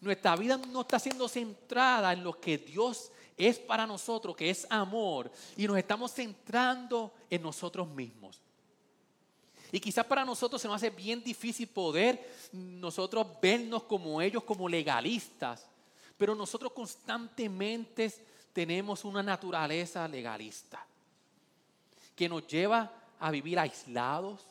Nuestra 0.00 0.36
vida 0.36 0.58
no 0.58 0.82
está 0.82 0.98
siendo 0.98 1.26
centrada 1.26 2.12
en 2.12 2.22
lo 2.22 2.38
que 2.38 2.58
Dios 2.58 3.10
es 3.36 3.58
para 3.58 3.86
nosotros, 3.86 4.36
que 4.36 4.50
es 4.50 4.66
amor, 4.68 5.30
y 5.56 5.66
nos 5.66 5.78
estamos 5.78 6.12
centrando 6.12 7.12
en 7.30 7.42
nosotros 7.42 7.88
mismos. 7.88 8.40
Y 9.72 9.80
quizás 9.80 10.04
para 10.04 10.24
nosotros 10.24 10.60
se 10.60 10.68
nos 10.68 10.76
hace 10.76 10.90
bien 10.90 11.22
difícil 11.22 11.68
poder 11.68 12.28
nosotros 12.52 13.26
vernos 13.40 13.84
como 13.84 14.20
ellos, 14.20 14.42
como 14.42 14.68
legalistas, 14.68 15.66
pero 16.18 16.34
nosotros 16.34 16.72
constantemente 16.72 18.12
tenemos 18.52 19.04
una 19.04 19.22
naturaleza 19.22 20.06
legalista 20.08 20.84
que 22.14 22.28
nos 22.28 22.46
lleva 22.46 22.92
a 23.18 23.30
vivir 23.30 23.58
aislados, 23.58 24.46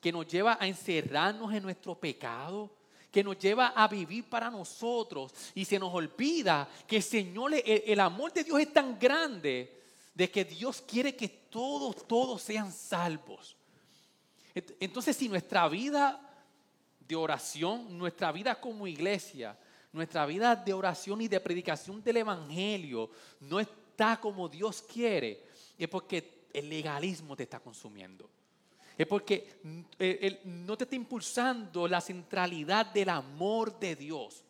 que 0.00 0.12
nos 0.12 0.26
lleva 0.26 0.56
a 0.60 0.66
encerrarnos 0.66 1.52
en 1.52 1.62
nuestro 1.62 1.94
pecado, 1.94 2.70
que 3.10 3.22
nos 3.22 3.38
lleva 3.38 3.68
a 3.68 3.86
vivir 3.88 4.24
para 4.24 4.50
nosotros 4.50 5.34
y 5.54 5.64
se 5.64 5.78
nos 5.78 5.92
olvida 5.92 6.68
que 6.86 6.96
el 6.96 7.02
Señor, 7.02 7.52
el, 7.54 8.00
amor 8.00 8.32
de 8.32 8.44
Dios 8.44 8.58
es 8.58 8.72
tan 8.72 8.98
grande 8.98 9.82
de 10.14 10.30
que 10.30 10.44
Dios 10.44 10.82
quiere 10.86 11.14
que 11.14 11.28
todos, 11.28 12.08
todos 12.08 12.40
sean 12.40 12.72
salvos. 12.72 13.56
Entonces, 14.54 15.16
si 15.16 15.28
nuestra 15.28 15.68
vida 15.68 16.20
de 17.00 17.16
oración, 17.16 17.98
nuestra 17.98 18.32
vida 18.32 18.58
como 18.58 18.86
iglesia, 18.86 19.58
nuestra 19.92 20.24
vida 20.26 20.56
de 20.56 20.72
oración 20.72 21.20
y 21.20 21.28
de 21.28 21.40
predicación 21.40 22.02
del 22.02 22.18
Evangelio 22.18 23.10
no 23.40 23.60
está 23.60 24.18
como 24.20 24.48
Dios 24.48 24.82
quiere, 24.82 25.44
es 25.78 25.88
porque 25.88 26.46
el 26.52 26.68
legalismo 26.68 27.36
te 27.36 27.44
está 27.44 27.60
consumiendo. 27.60 28.28
Es 28.96 29.06
porque 29.06 29.60
Él 29.98 30.40
no 30.44 30.76
te 30.76 30.84
está 30.84 30.96
impulsando 30.96 31.88
la 31.88 32.00
centralidad 32.00 32.86
del 32.86 33.08
amor 33.08 33.78
de 33.78 33.96
Dios. 33.96 34.44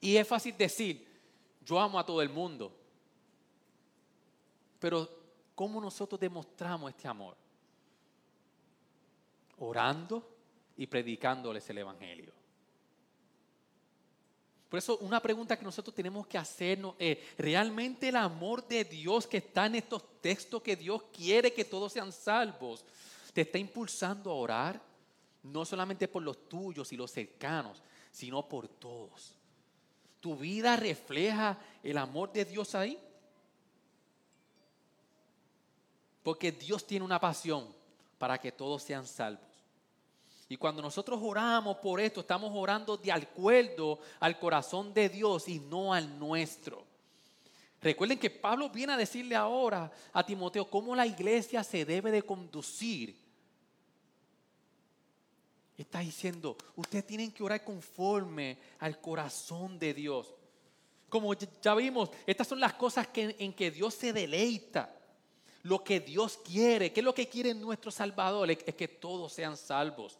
Y 0.00 0.16
es 0.16 0.26
fácil 0.26 0.56
decir, 0.56 1.06
yo 1.64 1.78
amo 1.78 1.98
a 1.98 2.06
todo 2.06 2.22
el 2.22 2.28
mundo. 2.28 2.74
Pero 4.78 5.08
¿cómo 5.54 5.80
nosotros 5.80 6.18
demostramos 6.18 6.90
este 6.90 7.08
amor? 7.08 7.36
Orando 9.58 10.26
y 10.76 10.86
predicándoles 10.86 11.68
el 11.68 11.78
Evangelio. 11.78 12.39
Por 14.70 14.78
eso 14.78 14.98
una 14.98 15.20
pregunta 15.20 15.58
que 15.58 15.64
nosotros 15.64 15.92
tenemos 15.92 16.28
que 16.28 16.38
hacernos 16.38 16.94
es, 16.96 17.18
¿realmente 17.36 18.08
el 18.08 18.16
amor 18.16 18.66
de 18.68 18.84
Dios 18.84 19.26
que 19.26 19.38
está 19.38 19.66
en 19.66 19.74
estos 19.74 20.20
textos, 20.20 20.62
que 20.62 20.76
Dios 20.76 21.02
quiere 21.12 21.52
que 21.52 21.64
todos 21.64 21.92
sean 21.92 22.12
salvos, 22.12 22.84
te 23.34 23.40
está 23.40 23.58
impulsando 23.58 24.30
a 24.30 24.34
orar? 24.34 24.80
No 25.42 25.64
solamente 25.64 26.06
por 26.06 26.22
los 26.22 26.48
tuyos 26.48 26.92
y 26.92 26.96
los 26.96 27.10
cercanos, 27.10 27.82
sino 28.12 28.48
por 28.48 28.68
todos. 28.68 29.34
¿Tu 30.20 30.36
vida 30.36 30.76
refleja 30.76 31.58
el 31.82 31.98
amor 31.98 32.32
de 32.32 32.44
Dios 32.44 32.76
ahí? 32.76 32.96
Porque 36.22 36.52
Dios 36.52 36.86
tiene 36.86 37.04
una 37.04 37.18
pasión 37.18 37.74
para 38.18 38.38
que 38.38 38.52
todos 38.52 38.84
sean 38.84 39.04
salvos. 39.04 39.49
Y 40.50 40.56
cuando 40.56 40.82
nosotros 40.82 41.20
oramos 41.22 41.76
por 41.76 42.00
esto, 42.00 42.22
estamos 42.22 42.50
orando 42.52 42.96
de 42.96 43.12
acuerdo 43.12 44.00
al 44.18 44.36
corazón 44.36 44.92
de 44.92 45.08
Dios 45.08 45.48
y 45.48 45.60
no 45.60 45.94
al 45.94 46.18
nuestro. 46.18 46.84
Recuerden 47.80 48.18
que 48.18 48.30
Pablo 48.30 48.68
viene 48.68 48.94
a 48.94 48.96
decirle 48.96 49.36
ahora 49.36 49.92
a 50.12 50.26
Timoteo 50.26 50.68
cómo 50.68 50.96
la 50.96 51.06
iglesia 51.06 51.62
se 51.62 51.84
debe 51.84 52.10
de 52.10 52.22
conducir. 52.22 53.16
Está 55.78 56.00
diciendo, 56.00 56.56
ustedes 56.74 57.06
tienen 57.06 57.30
que 57.30 57.44
orar 57.44 57.62
conforme 57.62 58.58
al 58.80 59.00
corazón 59.00 59.78
de 59.78 59.94
Dios. 59.94 60.34
Como 61.08 61.32
ya 61.32 61.76
vimos, 61.76 62.10
estas 62.26 62.48
son 62.48 62.58
las 62.58 62.74
cosas 62.74 63.06
en 63.14 63.52
que 63.52 63.70
Dios 63.70 63.94
se 63.94 64.12
deleita. 64.12 64.96
Lo 65.62 65.84
que 65.84 66.00
Dios 66.00 66.40
quiere, 66.44 66.92
¿qué 66.92 66.98
es 66.98 67.04
lo 67.04 67.14
que 67.14 67.28
quiere 67.28 67.54
nuestro 67.54 67.92
Salvador? 67.92 68.50
Es 68.50 68.74
que 68.74 68.88
todos 68.88 69.32
sean 69.32 69.56
salvos 69.56 70.18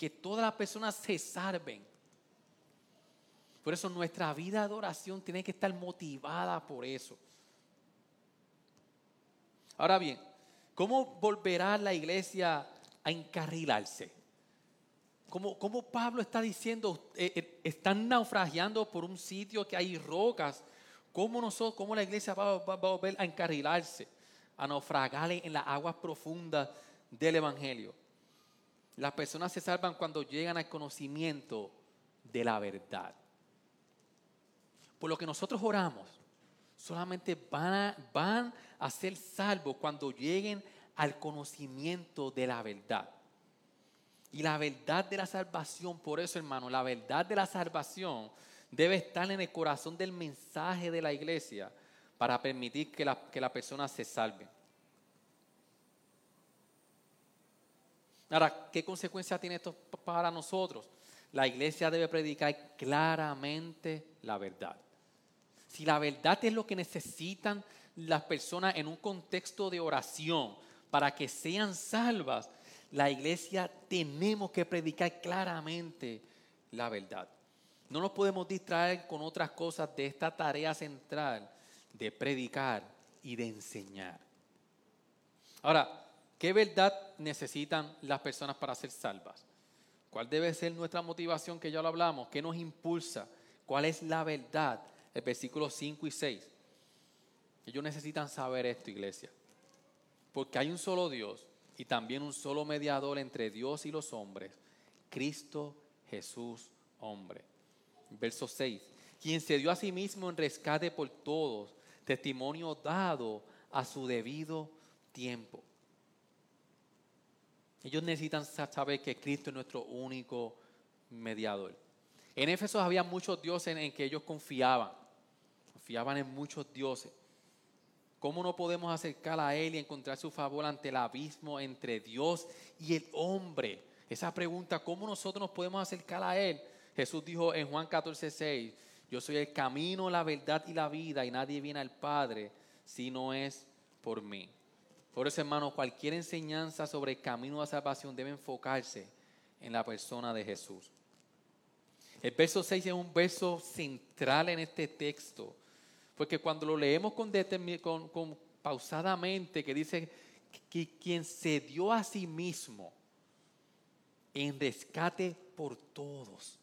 que 0.00 0.08
todas 0.08 0.40
las 0.40 0.54
personas 0.54 0.94
se 0.94 1.18
salven. 1.18 1.84
Por 3.62 3.74
eso 3.74 3.90
nuestra 3.90 4.32
vida 4.32 4.66
de 4.66 4.72
oración 4.72 5.20
tiene 5.20 5.44
que 5.44 5.50
estar 5.50 5.74
motivada 5.74 6.58
por 6.66 6.86
eso. 6.86 7.18
Ahora 9.76 9.98
bien, 9.98 10.18
¿cómo 10.74 11.04
volverá 11.04 11.76
la 11.76 11.92
iglesia 11.92 12.66
a 13.04 13.10
encarrilarse? 13.10 14.10
Como, 15.28 15.58
como 15.58 15.82
Pablo 15.82 16.22
está 16.22 16.40
diciendo, 16.40 17.10
eh, 17.14 17.32
eh, 17.36 17.60
están 17.62 18.08
naufragiando 18.08 18.88
por 18.90 19.04
un 19.04 19.18
sitio 19.18 19.68
que 19.68 19.76
hay 19.76 19.98
rocas. 19.98 20.64
¿Cómo, 21.12 21.42
nosotros, 21.42 21.74
cómo 21.74 21.94
la 21.94 22.04
iglesia 22.04 22.32
va, 22.32 22.56
va 22.64 22.72
a 22.72 22.76
volver 22.76 23.16
a 23.18 23.24
encarrilarse? 23.26 24.08
A 24.56 24.66
naufragar 24.66 25.30
en 25.30 25.52
las 25.52 25.66
aguas 25.66 25.96
profundas 25.96 26.70
del 27.10 27.36
Evangelio. 27.36 28.00
Las 29.00 29.12
personas 29.14 29.50
se 29.50 29.62
salvan 29.62 29.94
cuando 29.94 30.22
llegan 30.22 30.58
al 30.58 30.68
conocimiento 30.68 31.70
de 32.22 32.44
la 32.44 32.58
verdad. 32.58 33.14
Por 34.98 35.08
lo 35.08 35.16
que 35.16 35.24
nosotros 35.24 35.58
oramos, 35.64 36.06
solamente 36.76 37.34
van 37.50 38.52
a, 38.78 38.90
ser 38.90 39.16
salvos 39.16 39.76
cuando 39.76 40.10
lleguen 40.10 40.62
al 40.96 41.18
conocimiento 41.18 42.30
de 42.30 42.46
la 42.46 42.62
verdad. 42.62 43.08
Y 44.32 44.42
la 44.42 44.58
verdad 44.58 45.06
de 45.06 45.16
la 45.16 45.24
salvación, 45.24 45.98
por 45.98 46.20
eso 46.20 46.38
hermano, 46.38 46.68
la 46.68 46.82
verdad 46.82 47.24
de 47.24 47.36
la 47.36 47.46
salvación 47.46 48.30
debe 48.70 48.96
estar 48.96 49.30
en 49.30 49.40
el 49.40 49.50
corazón 49.50 49.96
del 49.96 50.12
mensaje 50.12 50.90
de 50.90 51.00
la 51.00 51.10
iglesia 51.14 51.72
para 52.18 52.38
permitir 52.42 52.92
que 52.92 53.06
la, 53.06 53.18
que 53.30 53.40
la 53.40 53.50
persona 53.50 53.88
se 53.88 54.04
salve. 54.04 54.46
Ahora, 58.30 58.68
¿qué 58.72 58.84
consecuencia 58.84 59.38
tiene 59.38 59.56
esto 59.56 59.74
para 60.04 60.30
nosotros? 60.30 60.88
La 61.32 61.46
iglesia 61.46 61.90
debe 61.90 62.08
predicar 62.08 62.76
claramente 62.76 64.06
la 64.22 64.38
verdad. 64.38 64.76
Si 65.68 65.84
la 65.84 65.98
verdad 65.98 66.38
es 66.44 66.52
lo 66.52 66.66
que 66.66 66.76
necesitan 66.76 67.62
las 67.96 68.22
personas 68.22 68.76
en 68.76 68.86
un 68.86 68.96
contexto 68.96 69.70
de 69.70 69.80
oración 69.80 70.56
para 70.90 71.14
que 71.14 71.28
sean 71.28 71.74
salvas, 71.74 72.48
la 72.92 73.10
iglesia 73.10 73.70
tenemos 73.88 74.50
que 74.50 74.64
predicar 74.64 75.20
claramente 75.20 76.22
la 76.72 76.88
verdad. 76.88 77.28
No 77.88 78.00
nos 78.00 78.12
podemos 78.12 78.46
distraer 78.46 79.06
con 79.06 79.22
otras 79.22 79.50
cosas 79.50 79.94
de 79.96 80.06
esta 80.06 80.34
tarea 80.36 80.74
central 80.74 81.48
de 81.92 82.12
predicar 82.12 82.82
y 83.22 83.36
de 83.36 83.48
enseñar. 83.48 84.18
Ahora, 85.62 85.99
¿Qué 86.40 86.54
verdad 86.54 86.98
necesitan 87.18 87.94
las 88.00 88.18
personas 88.20 88.56
para 88.56 88.74
ser 88.74 88.90
salvas? 88.90 89.44
¿Cuál 90.08 90.30
debe 90.30 90.54
ser 90.54 90.72
nuestra 90.72 91.02
motivación 91.02 91.60
que 91.60 91.70
ya 91.70 91.82
lo 91.82 91.88
hablamos? 91.88 92.28
¿Qué 92.28 92.40
nos 92.40 92.56
impulsa? 92.56 93.28
¿Cuál 93.66 93.84
es 93.84 94.02
la 94.02 94.24
verdad? 94.24 94.80
El 95.12 95.20
versículo 95.20 95.68
5 95.68 96.06
y 96.06 96.10
6. 96.10 96.48
Ellos 97.66 97.84
necesitan 97.84 98.26
saber 98.26 98.64
esto, 98.64 98.88
iglesia. 98.88 99.30
Porque 100.32 100.58
hay 100.58 100.70
un 100.70 100.78
solo 100.78 101.10
Dios 101.10 101.46
y 101.76 101.84
también 101.84 102.22
un 102.22 102.32
solo 102.32 102.64
mediador 102.64 103.18
entre 103.18 103.50
Dios 103.50 103.84
y 103.84 103.90
los 103.90 104.14
hombres, 104.14 104.50
Cristo 105.10 105.76
Jesús, 106.08 106.70
hombre. 107.00 107.44
Verso 108.08 108.48
6. 108.48 108.80
Quien 109.20 109.42
se 109.42 109.58
dio 109.58 109.70
a 109.70 109.76
sí 109.76 109.92
mismo 109.92 110.30
en 110.30 110.38
rescate 110.38 110.90
por 110.90 111.10
todos, 111.10 111.74
testimonio 112.06 112.74
dado 112.76 113.42
a 113.70 113.84
su 113.84 114.06
debido 114.06 114.70
tiempo. 115.12 115.62
Ellos 117.82 118.02
necesitan 118.02 118.44
saber 118.44 119.00
que 119.00 119.16
Cristo 119.16 119.50
es 119.50 119.54
nuestro 119.54 119.82
único 119.84 120.56
mediador. 121.10 121.74
En 122.36 122.48
Éfeso 122.48 122.80
había 122.80 123.02
muchos 123.02 123.40
dioses 123.40 123.76
en 123.76 123.92
que 123.92 124.04
ellos 124.04 124.22
confiaban. 124.22 124.90
Confiaban 125.72 126.18
en 126.18 126.34
muchos 126.34 126.72
dioses. 126.72 127.12
¿Cómo 128.18 128.42
no 128.42 128.54
podemos 128.54 128.92
acercar 128.92 129.40
a 129.40 129.54
Él 129.56 129.74
y 129.74 129.78
encontrar 129.78 130.16
su 130.18 130.30
favor 130.30 130.64
ante 130.64 130.90
el 130.90 130.96
abismo 130.96 131.58
entre 131.58 132.00
Dios 132.00 132.46
y 132.78 132.96
el 132.96 133.06
hombre? 133.12 133.82
Esa 134.10 134.32
pregunta, 134.34 134.78
¿cómo 134.78 135.06
nosotros 135.06 135.40
nos 135.40 135.50
podemos 135.50 135.80
acercar 135.80 136.22
a 136.22 136.38
Él? 136.38 136.60
Jesús 136.94 137.24
dijo 137.24 137.54
en 137.54 137.66
Juan 137.66 137.86
14, 137.86 138.30
6, 138.30 138.74
yo 139.10 139.20
soy 139.20 139.38
el 139.38 139.52
camino, 139.52 140.10
la 140.10 140.22
verdad 140.22 140.62
y 140.66 140.74
la 140.74 140.88
vida 140.88 141.24
y 141.24 141.30
nadie 141.30 141.60
viene 141.60 141.80
al 141.80 141.90
Padre 141.90 142.52
si 142.84 143.10
no 143.10 143.32
es 143.32 143.66
por 144.02 144.20
mí. 144.20 144.50
Por 145.14 145.26
eso, 145.26 145.40
hermano, 145.40 145.74
cualquier 145.74 146.14
enseñanza 146.14 146.86
sobre 146.86 147.12
el 147.12 147.20
camino 147.20 147.60
de 147.60 147.66
salvación 147.66 148.14
debe 148.14 148.30
enfocarse 148.30 149.08
en 149.60 149.72
la 149.72 149.84
persona 149.84 150.32
de 150.32 150.44
Jesús. 150.44 150.90
El 152.22 152.32
verso 152.32 152.62
6 152.62 152.86
es 152.86 152.92
un 152.92 153.12
verso 153.12 153.58
central 153.58 154.50
en 154.50 154.58
este 154.58 154.86
texto, 154.86 155.56
porque 156.14 156.38
cuando 156.38 156.66
lo 156.66 156.76
leemos 156.76 157.14
con, 157.14 157.32
con, 158.08 158.38
pausadamente, 158.62 159.64
que 159.64 159.74
dice 159.74 160.08
que 160.68 160.98
quien 160.98 161.24
se 161.24 161.60
dio 161.60 161.92
a 161.92 162.04
sí 162.04 162.26
mismo 162.26 162.92
en 164.34 164.60
rescate 164.60 165.34
por 165.56 165.76
todos. 165.76 166.58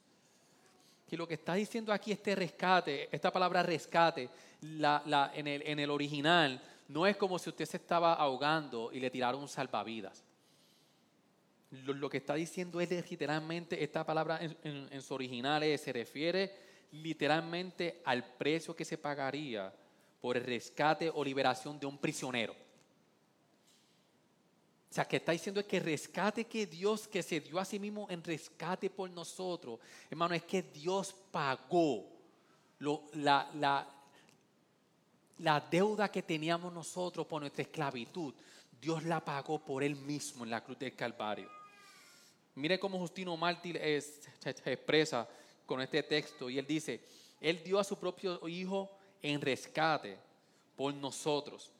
Que 1.10 1.18
lo 1.18 1.28
que 1.28 1.36
está 1.36 1.56
diciendo 1.56 1.92
aquí 1.92 2.12
este 2.12 2.36
rescate, 2.36 3.10
esta 3.12 3.32
palabra 3.32 3.64
rescate, 3.64 4.30
la, 4.62 5.32
en 5.34 5.80
el 5.80 5.90
original, 5.90 6.62
no 6.88 7.06
es 7.06 7.18
como 7.18 7.38
si 7.38 7.50
usted 7.50 7.66
se 7.66 7.78
estaba 7.78 8.14
ahogando 8.14 8.92
y 8.94 9.00
le 9.00 9.10
tiraron 9.10 9.42
un 9.42 9.48
salvavidas. 9.48 10.24
Lo, 11.70 12.10
que 12.10 12.18
está 12.18 12.36
diciendo 12.36 12.80
es 12.80 12.90
literalmente, 13.12 13.84
esta 13.84 14.06
palabra 14.06 14.40
en, 14.42 15.02
su 15.02 15.14
original 15.14 15.64
se 15.78 15.92
refiere 15.92 16.56
literalmente 16.94 18.02
al 18.06 18.24
precio 18.36 18.74
que 18.74 18.86
se 18.86 18.98
pagaría 18.98 19.74
por 20.22 20.38
el 20.38 20.46
rescate 20.46 21.12
o 21.14 21.24
liberación 21.24 21.78
de 21.78 21.86
un 21.86 21.98
prisionero. 21.98 22.54
O 24.90 24.94
sea, 24.94 25.06
que 25.06 25.18
está 25.18 25.34
diciendo 25.34 25.60
es 25.60 25.68
que 25.68 25.82
rescate 25.82 26.46
que 26.46 26.66
Dios, 26.66 27.08
que 27.08 27.22
se 27.22 27.42
dio 27.42 27.60
a 27.60 27.66
sí 27.66 27.78
mismo 27.78 28.08
en 28.10 28.24
rescate 28.24 28.90
por 28.90 29.10
nosotros, 29.10 29.80
hermano, 30.10 30.34
es 30.34 30.44
que 30.44 30.62
Dios 30.62 31.14
pagó 31.30 32.08
la, 32.80 33.50
la, 33.56 33.88
la 35.40 35.60
deuda 35.60 36.10
que 36.10 36.24
teníamos 36.24 36.74
nosotros 36.74 37.28
por 37.28 37.42
nuestra 37.42 37.62
esclavitud, 37.64 38.34
Dios 38.82 39.04
la 39.04 39.24
pagó 39.24 39.60
por 39.60 39.84
Él 39.84 39.96
mismo 39.96 40.44
en 40.44 40.52
la 40.52 40.64
cruz 40.64 40.80
del 40.80 40.96
Calvario. 40.96 41.50
Mire 42.56 42.80
cómo 42.80 42.98
Justino 42.98 43.38
Mártir 43.38 43.78
se 43.78 44.50
expresa 44.66 45.28
con 45.66 45.82
este 45.82 46.02
texto 46.02 46.50
y 46.50 46.58
él 46.58 46.66
dice, 46.66 47.02
Él 47.40 47.62
dio 47.64 47.80
a 47.80 47.84
su 47.84 47.98
propio 47.98 48.48
Hijo 48.48 48.90
en 49.22 49.42
rescate 49.42 50.18
por 50.76 50.94
nosotros, 50.94 51.72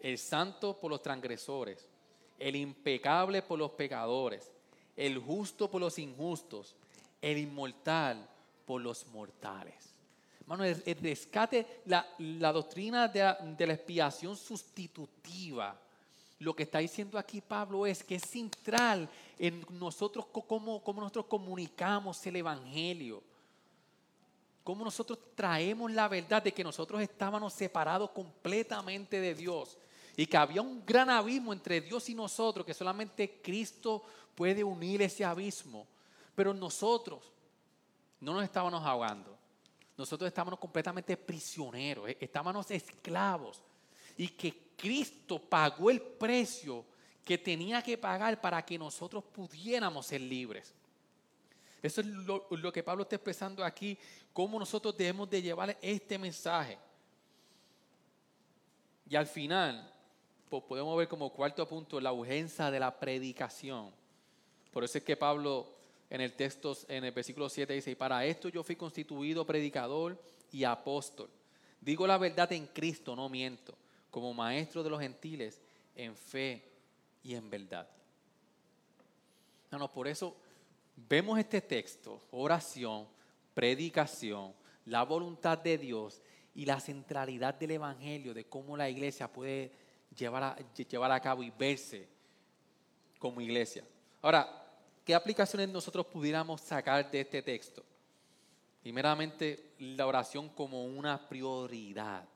el 0.00 0.18
santo 0.18 0.78
por 0.78 0.90
los 0.90 1.02
transgresores, 1.02 1.86
el 2.38 2.54
impecable 2.56 3.42
por 3.42 3.58
los 3.58 3.72
pecadores, 3.72 4.52
el 4.96 5.18
justo 5.18 5.70
por 5.70 5.80
los 5.80 5.98
injustos, 5.98 6.76
el 7.20 7.38
inmortal 7.38 8.28
por 8.66 8.80
los 8.80 9.06
mortales. 9.08 9.89
Hermano, 10.50 10.64
el, 10.64 10.96
rescate, 10.96 11.82
la, 11.86 12.52
doctrina 12.52 13.06
de 13.06 13.66
la, 13.66 13.72
expiación 13.72 14.36
sustitutiva, 14.36 15.78
lo 16.40 16.56
que 16.56 16.64
está 16.64 16.80
diciendo 16.80 17.16
aquí 17.16 17.40
Pablo 17.40 17.86
es 17.86 18.02
que 18.02 18.16
es 18.16 18.22
central 18.22 19.08
en 19.38 19.64
nosotros, 19.70 20.26
cómo 20.26 20.82
nosotros 20.96 21.26
comunicamos 21.26 22.26
el 22.26 22.34
Evangelio. 22.34 23.22
Cómo 24.64 24.84
nosotros 24.84 25.20
traemos 25.36 25.92
la 25.92 26.08
verdad 26.08 26.42
de 26.42 26.52
que 26.52 26.64
nosotros 26.64 27.00
estábamos 27.00 27.52
separados 27.52 28.10
completamente 28.10 29.20
de 29.20 29.36
Dios 29.36 29.78
y 30.16 30.26
que 30.26 30.36
había 30.36 30.62
un 30.62 30.84
gran 30.84 31.10
abismo 31.10 31.52
entre 31.52 31.80
Dios 31.80 32.08
y 32.08 32.14
nosotros, 32.16 32.66
que 32.66 32.74
solamente 32.74 33.40
Cristo 33.40 34.02
puede 34.34 34.64
unir 34.64 35.00
ese 35.00 35.24
abismo. 35.24 35.86
Pero 36.34 36.52
nosotros 36.52 37.22
no 38.18 38.34
nos 38.34 38.42
estábamos 38.42 38.84
ahogando, 38.84 39.38
nosotros 40.00 40.26
estábamos 40.28 40.58
completamente 40.58 41.14
prisioneros, 41.14 42.08
eh, 42.08 42.16
estábamos 42.18 42.70
esclavos 42.70 43.62
y 44.16 44.28
que 44.28 44.70
Cristo 44.74 45.38
pagó 45.38 45.90
el 45.90 46.00
precio 46.00 46.84
que 47.22 47.36
tenía 47.36 47.82
que 47.82 47.98
pagar 47.98 48.40
para 48.40 48.64
que 48.64 48.78
nosotros 48.78 49.22
pudiéramos 49.22 50.06
ser 50.06 50.22
libres. 50.22 50.74
Eso 51.82 52.00
es 52.00 52.06
lo, 52.06 52.72
que 52.72 52.82
Pablo 52.82 53.02
está 53.02 53.16
expresando 53.16 53.62
aquí, 53.62 53.98
cómo 54.32 54.58
nosotros 54.58 54.96
debemos 54.96 55.28
de 55.28 55.42
llevar 55.42 55.76
este 55.82 56.18
mensaje. 56.18 56.78
Y 59.08 59.16
al 59.16 59.26
final, 59.26 59.92
podemos 60.48 60.96
ver 60.96 61.08
como 61.08 61.30
cuarto 61.30 61.66
punto 61.68 62.00
la 62.00 62.12
urgencia 62.12 62.70
de 62.70 62.80
la 62.80 62.98
predicación. 62.98 63.90
Por 64.72 64.82
eso 64.82 64.98
es 64.98 65.04
que 65.04 65.16
Pablo 65.16 65.79
en 66.10 66.20
el 66.20 66.32
texto, 66.34 66.76
en 66.88 67.04
el 67.04 67.12
versículo 67.12 67.48
7 67.48 67.72
dice, 67.72 67.92
y 67.92 67.94
para 67.94 68.24
esto 68.26 68.48
yo 68.48 68.64
fui 68.64 68.74
constituido 68.74 69.46
predicador 69.46 70.20
y 70.50 70.64
apóstol. 70.64 71.30
Digo 71.80 72.06
la 72.06 72.18
verdad 72.18 72.52
en 72.52 72.66
Cristo, 72.66 73.14
no 73.14 73.28
miento, 73.28 73.78
como 74.10 74.34
maestro 74.34 74.82
de 74.82 74.90
los 74.90 75.00
gentiles 75.00 75.60
en 75.94 76.16
fe 76.16 76.64
y 77.22 77.34
en 77.34 77.48
verdad. 77.48 77.88
No, 79.70 79.78
no, 79.78 79.92
por 79.92 80.08
eso 80.08 80.36
vemos 80.96 81.38
este 81.38 81.60
texto, 81.60 82.20
oración, 82.32 83.06
predicación, 83.54 84.52
la 84.86 85.04
voluntad 85.04 85.58
de 85.58 85.78
Dios 85.78 86.20
y 86.56 86.64
la 86.64 86.80
centralidad 86.80 87.54
del 87.54 87.70
Evangelio, 87.72 88.34
de 88.34 88.46
cómo 88.46 88.76
la 88.76 88.90
iglesia 88.90 89.32
puede 89.32 89.70
llevar 90.16 90.42
a, 90.42 90.56
llevar 90.74 91.12
a 91.12 91.20
cabo 91.20 91.44
y 91.44 91.50
verse 91.50 92.08
como 93.20 93.40
iglesia. 93.40 93.84
Ahora, 94.22 94.59
¿qué 95.10 95.14
aplicaciones 95.16 95.68
nosotros 95.70 96.06
pudiéramos 96.06 96.60
sacar 96.60 97.10
de 97.10 97.22
este 97.22 97.42
texto? 97.42 97.82
Primeramente, 98.80 99.72
la 99.80 100.06
oración 100.06 100.50
como 100.50 100.84
una 100.84 101.28
prioridad. 101.28 102.28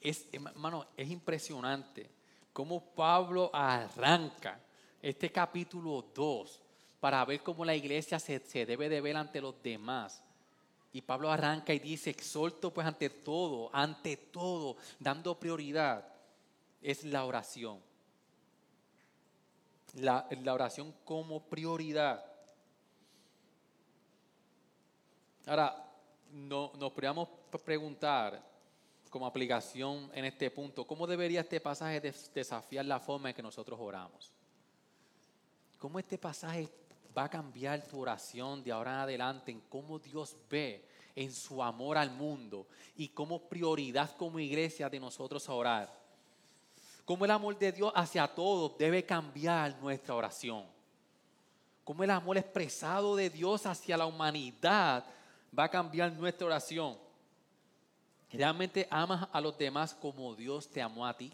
Es, 0.00 0.26
hermano, 0.32 0.88
es 0.96 1.08
impresionante 1.08 2.10
cómo 2.52 2.84
Pablo 2.84 3.48
arranca 3.54 4.58
este 5.00 5.30
capítulo 5.30 6.04
2 6.12 6.60
para 6.98 7.24
ver 7.24 7.44
cómo 7.44 7.64
la 7.64 7.76
iglesia 7.76 8.18
se, 8.18 8.40
debe 8.66 8.88
de 8.88 9.00
ver 9.00 9.16
ante 9.16 9.40
los 9.40 9.62
demás. 9.62 10.20
Y 10.92 11.00
Pablo 11.00 11.30
arranca 11.30 11.72
y 11.72 11.78
dice, 11.78 12.10
exhorto 12.10 12.74
pues 12.74 12.88
ante 12.88 13.08
todo, 13.08 13.70
ante 13.72 14.16
todo, 14.16 14.76
dando 14.98 15.38
prioridad, 15.38 16.12
es 16.82 17.04
la 17.04 17.24
oración. 17.24 17.88
La, 19.94 20.28
oración 20.52 20.94
como 21.04 21.42
prioridad. 21.48 22.24
Ahora, 25.46 25.90
no, 26.32 26.72
nos 26.78 26.92
podríamos 26.92 27.28
preguntar 27.64 28.48
como 29.08 29.26
aplicación 29.26 30.10
en 30.14 30.24
este 30.24 30.50
punto, 30.50 30.86
¿cómo 30.86 31.06
debería 31.06 31.40
este 31.40 31.60
pasaje 31.60 32.00
desafiar 32.32 32.84
la 32.84 33.00
forma 33.00 33.30
en 33.30 33.34
que 33.34 33.42
nosotros 33.42 33.78
oramos? 33.80 34.32
cómo 35.80 35.98
este 35.98 36.18
pasaje 36.18 36.68
va 37.16 37.24
a 37.24 37.30
cambiar 37.30 37.82
tu 37.82 37.98
oración 37.98 38.62
de 38.62 38.70
ahora 38.70 38.92
en 38.92 38.98
adelante, 38.98 39.50
en 39.50 39.62
cómo 39.62 39.98
Dios 39.98 40.36
ve 40.48 40.86
en 41.16 41.32
su 41.32 41.60
amor 41.62 41.96
al 41.96 42.10
mundo 42.10 42.68
y 42.96 43.08
como 43.08 43.48
prioridad 43.48 44.14
como 44.16 44.38
iglesia 44.38 44.90
de 44.90 45.00
nosotros 45.00 45.48
a 45.48 45.54
orar. 45.54 45.99
Cómo 47.10 47.24
el 47.24 47.32
amor 47.32 47.58
de 47.58 47.72
Dios 47.72 47.92
hacia 47.96 48.24
todos 48.28 48.78
debe 48.78 49.04
cambiar 49.04 49.76
nuestra 49.80 50.14
oración. 50.14 50.64
Cómo 51.82 52.04
el 52.04 52.10
amor 52.12 52.38
expresado 52.38 53.16
de 53.16 53.28
Dios 53.28 53.66
hacia 53.66 53.96
la 53.96 54.06
humanidad 54.06 55.04
va 55.58 55.64
a 55.64 55.68
cambiar 55.68 56.12
nuestra 56.12 56.46
oración. 56.46 56.96
¿Realmente 58.30 58.86
amas 58.88 59.26
a 59.32 59.40
los 59.40 59.58
demás 59.58 59.92
como 59.92 60.36
Dios 60.36 60.68
te 60.70 60.80
amó 60.80 61.04
a 61.04 61.16
ti? 61.16 61.32